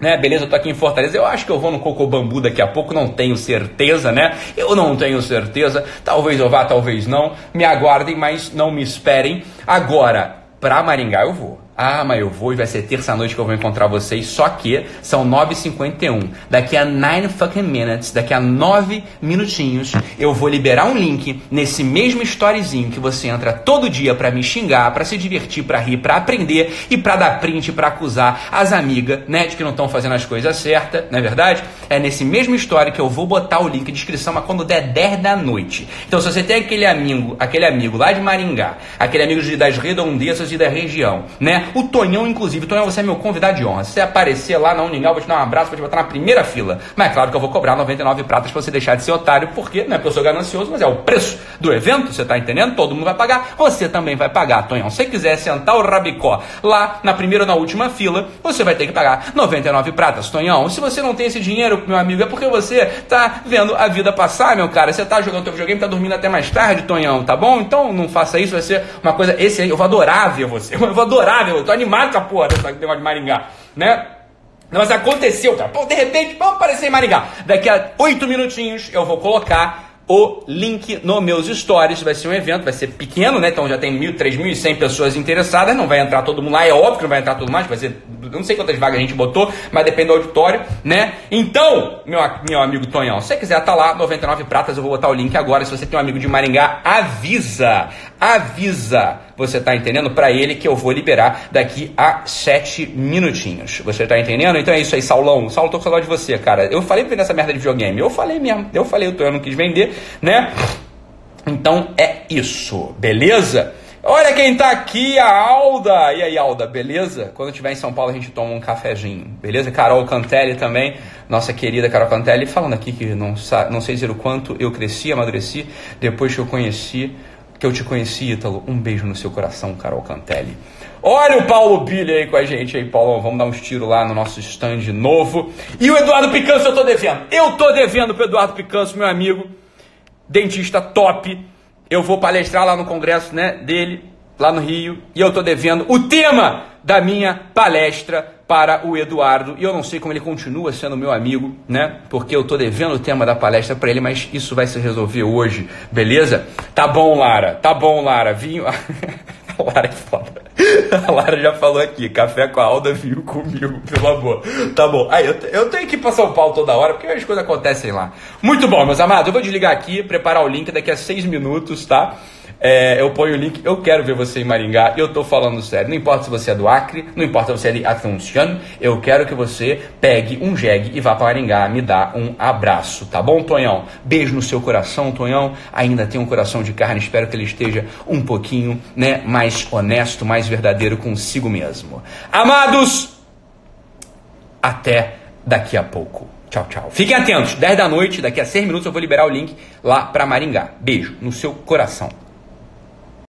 né? 0.03 0.17
Beleza, 0.17 0.47
eu 0.47 0.51
tô 0.51 0.57
aqui 0.57 0.69
em 0.69 0.75
Fortaleza. 0.75 1.17
Eu 1.17 1.25
acho 1.25 1.47
que 1.47 1.53
eu 1.53 1.61
vou 1.61 1.71
no 1.71 1.79
Coco 1.79 2.09
Bambu 2.09 2.41
daqui 2.41 2.61
a 2.61 2.67
pouco, 2.67 2.93
não 2.93 3.07
tenho 3.07 3.37
certeza, 3.37 4.11
né? 4.11 4.37
Eu 4.57 4.75
não 4.75 4.97
tenho 4.97 5.23
certeza. 5.23 5.85
Talvez 6.05 6.41
eu 6.41 6.51
vá, 6.51 6.65
talvez 6.65 7.07
não. 7.07 7.35
Me 7.55 7.65
aguardem, 7.65 8.17
mas 8.17 8.53
não 8.53 8.73
me 8.73 8.83
esperem. 8.83 9.45
Agora, 9.65 10.39
pra 10.61 10.83
Maringá 10.83 11.23
eu 11.23 11.33
vou. 11.33 11.62
Ah, 11.75 12.05
mas 12.05 12.21
eu 12.21 12.29
vou 12.29 12.53
e 12.53 12.57
vai 12.57 12.67
ser 12.67 12.83
terça-noite 12.83 13.35
que 13.35 13.41
eu 13.41 13.47
vou 13.47 13.55
encontrar 13.55 13.87
vocês. 13.87 14.27
Só 14.27 14.47
que 14.49 14.85
são 15.01 15.29
9h51. 15.29 16.29
Daqui 16.51 16.77
a 16.77 16.85
9 16.85 17.29
fucking 17.29 17.63
minutes, 17.63 18.11
daqui 18.11 18.35
a 18.35 18.41
9 18.41 19.03
minutinhos, 19.23 19.93
eu 20.19 20.35
vou 20.35 20.51
liberar 20.51 20.85
um 20.85 20.97
link 20.97 21.41
nesse 21.51 21.83
mesmo 21.83 22.23
storyzinho 22.23 22.91
que 22.91 23.01
você 23.01 23.29
entra 23.29 23.55
todo 23.55 23.89
dia 23.89 24.15
para 24.15 24.31
me 24.31 24.43
xingar, 24.43 24.93
para 24.93 25.05
se 25.05 25.17
divertir, 25.17 25.65
para 25.65 25.79
rir, 25.79 25.97
para 25.97 26.17
aprender 26.17 26.87
e 26.91 26.99
para 26.99 27.17
dar 27.17 27.41
print, 27.41 27.73
para 27.73 27.87
acusar 27.87 28.49
as 28.53 28.73
amigas, 28.73 29.21
né, 29.27 29.47
de 29.47 29.57
que 29.57 29.65
não 29.65 29.71
estão 29.71 29.89
fazendo 29.89 30.15
as 30.15 30.27
coisas 30.27 30.55
certas, 30.57 31.05
não 31.11 31.19
é 31.19 31.23
verdade? 31.23 31.65
É 31.89 31.99
nesse 31.99 32.25
mesmo 32.25 32.55
story 32.55 32.93
que 32.93 33.01
eu 33.01 33.09
vou 33.09 33.27
botar 33.27 33.61
o 33.61 33.69
link 33.69 33.87
de 33.87 33.93
inscrição, 33.93 34.35
mas 34.35 34.45
quando 34.45 34.63
der 34.63 34.89
10 34.89 35.21
da 35.21 35.37
noite. 35.37 35.89
Então, 36.07 36.21
se 36.21 36.31
você 36.31 36.43
tem 36.43 36.57
aquele 36.57 36.85
amigo, 36.85 37.35
aquele 37.39 37.65
amigo 37.65 37.97
lá 37.97 38.13
de 38.13 38.21
Maringá, 38.21 38.77
aquele 38.99 39.25
amigo 39.25 39.57
das 39.57 39.79
redondezas 39.79 40.53
e 40.53 40.59
da 40.59 40.69
região, 40.69 41.25
né? 41.41 41.62
O 41.75 41.85
Tonhão, 41.85 42.27
inclusive. 42.27 42.67
Tonhão, 42.67 42.85
você 42.85 43.01
é 43.01 43.03
meu 43.03 43.17
convidado 43.17 43.57
de 43.57 43.65
honra. 43.65 43.85
Se 43.85 43.93
você 43.93 44.01
aparecer 44.01 44.57
lá 44.59 44.75
na 44.75 44.83
Uningal, 44.83 45.11
eu 45.11 45.15
vou 45.15 45.23
te 45.23 45.29
dar 45.29 45.39
um 45.39 45.43
abraço, 45.43 45.69
vou 45.69 45.77
te 45.77 45.83
botar 45.83 45.97
na 45.97 46.05
primeira 46.05 46.45
fila. 46.45 46.81
Mas 46.97 47.11
é 47.11 47.15
claro 47.15 47.31
que 47.31 47.37
eu 47.37 47.41
vou 47.41 47.51
cobrar 47.51 47.77
99 47.77 48.25
pratas 48.25 48.51
pra 48.51 48.61
você 48.61 48.71
deixar 48.71 48.95
de 48.95 49.05
ser 49.05 49.13
otário, 49.13 49.49
porque 49.55 49.85
não 49.85 49.95
é 49.95 49.99
porque 49.99 50.09
eu 50.09 50.13
sou 50.13 50.23
ganancioso, 50.23 50.71
mas 50.71 50.81
é 50.81 50.87
o 50.87 50.97
preço 50.97 51.39
do 51.61 51.73
evento, 51.73 52.13
você 52.13 52.25
tá 52.25 52.37
entendendo? 52.37 52.75
Todo 52.75 52.95
mundo 52.95 53.05
vai 53.05 53.15
pagar, 53.15 53.55
você 53.57 53.89
também 53.89 54.17
vai 54.17 54.29
pagar, 54.29 54.67
Tonhão. 54.69 54.91
Se 54.91 54.97
você 54.97 55.07
quiser 55.07 55.37
sentar 55.37 55.77
o 55.77 55.83
rabicó 55.83 56.43
lá 56.63 57.01
na 57.03 57.15
primeira 57.15 57.45
ou 57.45 57.49
na 57.49 57.55
última 57.55 57.89
fila, 57.89 58.29
você 58.43 58.65
vai 58.65 58.75
ter 58.75 58.87
que 58.87 58.93
pagar 58.93 59.33
99 59.35 59.93
pratas, 59.93 60.29
Tonhão. 60.31 60.69
Se 60.69 60.81
você 60.81 61.03
não 61.03 61.15
tem 61.15 61.27
esse 61.27 61.41
dinheiro, 61.41 61.83
meu 61.87 61.97
amigo, 61.97 62.23
é 62.23 62.27
porque 62.27 62.47
você 62.47 62.85
tá 63.09 63.43
vendo 63.47 63.75
a 63.75 63.89
vida 63.89 64.13
passar, 64.13 64.57
meu 64.57 64.69
cara. 64.69 64.93
Você 64.93 65.05
tá 65.05 65.21
jogando 65.21 65.45
teu 65.45 65.53
videogame, 65.53 65.81
tá 65.81 65.87
dormindo 65.87 66.15
até 66.15 66.29
mais 66.29 66.51
tarde, 66.51 66.83
Tonhão, 66.83 67.25
tá 67.25 67.37
bom? 67.37 67.61
Então 67.61 67.93
não 67.93 68.09
faça 68.09 68.39
isso, 68.39 68.53
vai 68.53 68.63
ser 68.63 68.83
uma 69.03 69.13
coisa 69.13 69.33
excelente. 69.43 69.71
Eu 69.71 69.77
vou 69.77 69.85
adorar 69.85 70.35
ver 70.35 70.47
você. 70.47 70.75
Eu 70.83 70.95
vou 70.95 71.05
adorar 71.05 71.45
ver 71.45 71.52
eu 71.57 71.65
tô 71.65 71.73
animado 71.73 72.13
com 72.13 72.19
a 72.19 72.23
porra 72.23 72.49
desse 72.49 72.63
negócio 72.63 72.97
de 72.97 73.03
Maringá, 73.03 73.49
né? 73.77 74.07
Mas 74.71 74.91
aconteceu, 74.91 75.55
cara. 75.57 75.69
Pô, 75.69 75.85
de 75.85 75.95
repente, 75.95 76.35
vamos 76.39 76.55
aparecer 76.55 76.87
em 76.87 76.91
Maringá. 76.91 77.27
Daqui 77.45 77.69
a 77.69 77.91
oito 77.99 78.27
minutinhos 78.27 78.91
eu 78.93 79.05
vou 79.05 79.19
colocar 79.19 79.93
o 80.09 80.43
link 80.49 81.01
no 81.05 81.21
meus 81.21 81.47
stories. 81.47 82.03
Vai 82.03 82.15
ser 82.15 82.29
um 82.29 82.35
evento, 82.35 82.65
vai 82.65 82.73
ser 82.73 82.89
pequeno, 82.89 83.39
né? 83.39 83.51
Então 83.51 83.69
já 83.69 83.79
tem 83.79 83.99
3.100 83.99 84.79
pessoas 84.79 85.17
interessadas. 85.17 85.77
Não 85.77 85.87
vai 85.87 86.01
entrar 86.01 86.23
todo 86.23 86.43
mundo 86.43 86.53
lá, 86.53 86.67
é 86.67 86.73
óbvio 86.73 86.97
que 86.97 87.03
não 87.03 87.11
vai 87.11 87.21
entrar 87.21 87.35
todo 87.35 87.51
mundo. 87.51 87.69
Vai 87.69 87.79
ser, 87.79 88.03
não 88.31 88.43
sei 88.43 88.57
quantas 88.57 88.79
vagas 88.79 88.99
a 88.99 89.01
gente 89.01 89.15
botou, 89.15 89.53
mas 89.71 89.85
depende 89.85 90.09
do 90.09 90.15
auditório, 90.15 90.63
né? 90.83 91.15
Então, 91.31 92.01
meu, 92.07 92.21
meu 92.49 92.61
amigo 92.61 92.87
Tonhão, 92.87 93.21
se 93.21 93.29
você 93.29 93.37
quiser 93.37 93.61
tá 93.65 93.75
lá, 93.75 93.95
99 93.95 94.45
pratas, 94.45 94.77
eu 94.77 94.83
vou 94.83 94.93
botar 94.93 95.09
o 95.09 95.15
link 95.15 95.37
agora. 95.37 95.65
Se 95.65 95.71
você 95.71 95.87
tem 95.87 95.99
um 95.99 96.03
amigo 96.03 96.19
de 96.19 96.29
Maringá, 96.29 96.81
avisa, 96.85 97.89
avisa 98.23 99.19
você 99.37 99.59
está 99.59 99.75
entendendo? 99.75 100.11
Para 100.11 100.31
ele 100.31 100.55
que 100.55 100.69
eu 100.69 100.77
vou 100.77 100.93
liberar 100.93 101.49
daqui 101.51 101.93
a 101.97 102.23
sete 102.27 102.87
minutinhos. 102.87 103.81
Você 103.81 104.05
está 104.05 104.19
entendendo? 104.19 104.57
Então 104.57 104.73
é 104.73 104.79
isso 104.79 104.95
aí, 104.95 105.03
Saulão. 105.03 105.49
Saulo, 105.49 105.71
tô 105.71 105.79
com 105.79 105.85
saudade 105.85 106.05
de 106.05 106.11
você, 106.11 106.39
cara. 106.39 106.67
Eu 106.67 106.81
falei 106.83 107.03
pra 107.03 107.11
vender 107.11 107.23
essa 107.23 107.35
merda 107.35 107.53
de 107.53 107.59
videogame. 107.59 107.99
Eu 107.99 108.09
falei 108.09 108.39
mesmo. 108.39 108.71
Eu 108.73 108.85
falei, 108.85 109.13
eu 109.19 109.33
não 109.33 109.41
quis 109.41 109.57
vender, 109.57 109.95
né? 110.21 110.53
Então 111.45 111.89
é 111.99 112.19
isso, 112.31 112.95
beleza? 112.99 113.75
Olha 114.05 114.33
quem 114.33 114.57
tá 114.57 114.71
aqui, 114.71 115.19
a 115.19 115.33
Alda. 115.33 116.13
E 116.13 116.23
aí, 116.23 116.39
Alda, 116.39 116.67
beleza? 116.67 117.33
Quando 117.35 117.51
estiver 117.51 117.73
em 117.73 117.77
São 117.77 117.93
Paulo, 117.93 118.11
a 118.11 118.15
gente 118.15 118.31
toma 118.31 118.53
um 118.53 118.61
cafezinho, 118.61 119.27
beleza? 119.41 119.71
Carol 119.71 120.05
Cantelli 120.07 120.57
também, 120.57 120.97
nossa 121.29 121.53
querida 121.53 121.89
Carol 121.89 122.09
Cantelli, 122.09 122.47
falando 122.47 122.75
aqui 122.75 122.93
que 122.93 123.07
não, 123.07 123.35
não 123.71 123.81
sei 123.81 123.95
dizer 123.95 124.11
o 124.11 124.17
quanto 124.17 124.57
eu 124.59 124.73
cresci, 124.73 125.13
amadureci, 125.13 125.67
depois 126.01 126.35
que 126.35 126.41
eu 126.41 126.47
conheci 126.47 127.13
que 127.63 127.67
eu 127.67 127.73
te 127.73 127.85
conheci, 127.85 128.33
Ítalo. 128.33 128.65
Um 128.67 128.77
beijo 128.77 129.07
no 129.07 129.15
seu 129.15 129.31
coração, 129.31 129.77
Carol 129.77 130.03
Cantelli. 130.03 130.59
Olha 131.01 131.39
o 131.39 131.47
Paulo 131.47 131.85
Billy 131.85 132.13
aí 132.13 132.27
com 132.27 132.37
a 132.37 132.45
gente 132.45 132.77
aí, 132.77 132.85
Paulo. 132.85 133.23
Vamos 133.23 133.39
dar 133.39 133.45
uns 133.45 133.61
tiros 133.61 133.89
lá 133.89 134.05
no 134.05 134.13
nosso 134.13 134.41
stand 134.41 134.93
novo. 134.93 135.53
E 135.79 135.89
o 135.89 135.97
Eduardo 135.97 136.31
Picanço 136.31 136.67
eu 136.67 136.75
tô 136.75 136.83
devendo. 136.83 137.21
Eu 137.31 137.53
tô 137.53 137.71
devendo 137.71 138.17
pro 138.17 138.25
Eduardo 138.25 138.55
Picanço, 138.55 138.99
meu 138.99 139.07
amigo. 139.07 139.49
Dentista 140.29 140.81
top. 140.81 141.39
Eu 141.89 142.03
vou 142.03 142.19
palestrar 142.19 142.67
lá 142.67 142.77
no 142.77 142.85
congresso 142.85 143.33
né, 143.33 143.53
dele, 143.59 144.03
lá 144.41 144.51
no 144.51 144.61
Rio. 144.61 145.01
E 145.15 145.21
eu 145.21 145.33
tô 145.33 145.41
devendo 145.41 145.87
o 145.89 146.09
tema 146.09 146.65
da 146.83 147.01
minha 147.01 147.41
palestra 147.55 148.43
para 148.47 148.87
o 148.87 148.97
Eduardo. 148.97 149.55
E 149.59 149.65
eu 149.65 149.73
não 149.73 149.83
sei 149.83 149.99
como 149.99 150.13
ele 150.13 150.21
continua 150.21 150.73
sendo 150.73 150.97
meu 150.97 151.11
amigo, 151.11 151.57
né? 151.69 152.01
Porque 152.11 152.37
eu 152.37 152.45
tô 152.45 152.57
devendo 152.57 152.95
o 152.95 152.99
tema 152.99 153.25
da 153.25 153.35
palestra 153.35 153.75
para 153.75 153.91
ele, 153.91 154.01
mas 154.01 154.29
isso 154.33 154.55
vai 154.55 154.67
se 154.67 154.79
resolver 154.79 155.23
hoje, 155.23 155.69
beleza? 155.91 156.47
Tá 156.75 156.87
bom, 156.87 157.19
Lara. 157.19 157.55
Tá 157.55 157.73
bom, 157.73 158.05
Lara. 158.05 158.35
Vinho. 158.35 158.67
a 159.59 159.63
Lara 159.63 159.89
é 159.89 159.93
foda. 159.93 160.43
A 161.07 161.11
Lara 161.11 161.41
já 161.41 161.55
falou 161.55 161.81
aqui, 161.81 162.09
café 162.09 162.47
com 162.49 162.61
a 162.61 162.65
Alda 162.65 162.93
vinho 162.93 163.23
comigo, 163.23 163.81
pelo 163.89 164.09
amor. 164.09 164.43
Tá 164.75 164.87
bom. 164.87 165.09
Aí 165.11 165.27
eu, 165.27 165.35
eu 165.51 165.71
tenho 165.71 165.87
que 165.87 165.97
ir 165.97 165.99
pra 165.99 166.13
São 166.13 166.33
Paulo 166.33 166.53
toda 166.53 166.77
hora, 166.77 166.95
porque 166.95 167.07
as 167.07 167.25
coisas 167.25 167.43
acontecem 167.43 167.91
lá. 167.91 168.13
Muito 168.43 168.69
bom, 168.69 168.85
meus 168.85 169.01
amados. 169.01 169.29
Eu 169.29 169.33
vou 169.33 169.41
desligar 169.41 169.73
aqui, 169.73 170.03
preparar 170.03 170.45
o 170.45 170.49
link 170.49 170.71
daqui 170.71 170.91
a 170.91 170.97
seis 170.97 171.25
minutos, 171.25 171.87
tá? 171.87 172.17
É, 172.65 173.01
eu 173.01 173.11
ponho 173.11 173.35
o 173.35 173.37
link, 173.37 173.61
eu 173.65 173.79
quero 173.79 174.05
ver 174.05 174.15
você 174.15 174.41
em 174.41 174.45
Maringá, 174.45 174.95
eu 174.97 175.13
tô 175.13 175.25
falando 175.25 175.61
sério. 175.61 175.89
Não 175.89 175.97
importa 175.97 176.23
se 176.23 176.31
você 176.31 176.53
é 176.53 176.55
do 176.55 176.69
Acre, 176.69 177.05
não 177.17 177.25
importa 177.25 177.57
se 177.57 177.59
você 177.59 177.69
é 177.69 177.73
de 177.73 177.85
Atenção, 177.85 178.61
eu 178.81 179.01
quero 179.01 179.27
que 179.27 179.35
você 179.35 179.83
pegue 180.01 180.39
um 180.41 180.57
jegue 180.57 180.97
e 180.97 181.01
vá 181.01 181.17
para 181.17 181.25
Maringá 181.25 181.69
me 181.69 181.83
dar 181.83 182.17
um 182.17 182.37
abraço, 182.39 183.07
tá 183.07 183.21
bom, 183.21 183.43
Tonhão? 183.43 183.87
Beijo 184.05 184.33
no 184.33 184.41
seu 184.41 184.61
coração, 184.61 185.11
Tonhão. 185.11 185.55
Ainda 185.73 186.07
tem 186.07 186.21
um 186.21 186.25
coração 186.25 186.63
de 186.63 186.73
carne, 186.73 187.01
espero 187.01 187.27
que 187.27 187.35
ele 187.35 187.43
esteja 187.43 187.85
um 188.07 188.23
pouquinho, 188.23 188.81
né, 188.95 189.23
mais 189.27 189.67
honesto, 189.73 190.25
mais 190.25 190.47
verdadeiro 190.47 190.97
consigo 190.97 191.51
mesmo. 191.51 192.01
Amados, 192.31 193.19
até 194.63 195.15
daqui 195.45 195.77
a 195.77 195.83
pouco. 195.83 196.29
Tchau, 196.49 196.67
tchau. 196.69 196.89
Fiquem 196.93 197.17
atentos, 197.17 197.55
10 197.55 197.77
da 197.77 197.89
noite, 197.89 198.23
daqui 198.23 198.41
a 198.41 198.45
6 198.45 198.67
minutos 198.67 198.87
eu 198.87 198.93
vou 198.93 199.01
liberar 199.01 199.27
o 199.27 199.31
link 199.31 199.57
lá 199.83 200.03
para 200.03 200.25
Maringá. 200.25 200.69
Beijo 200.79 201.17
no 201.21 201.33
seu 201.33 201.53
coração. 201.55 202.22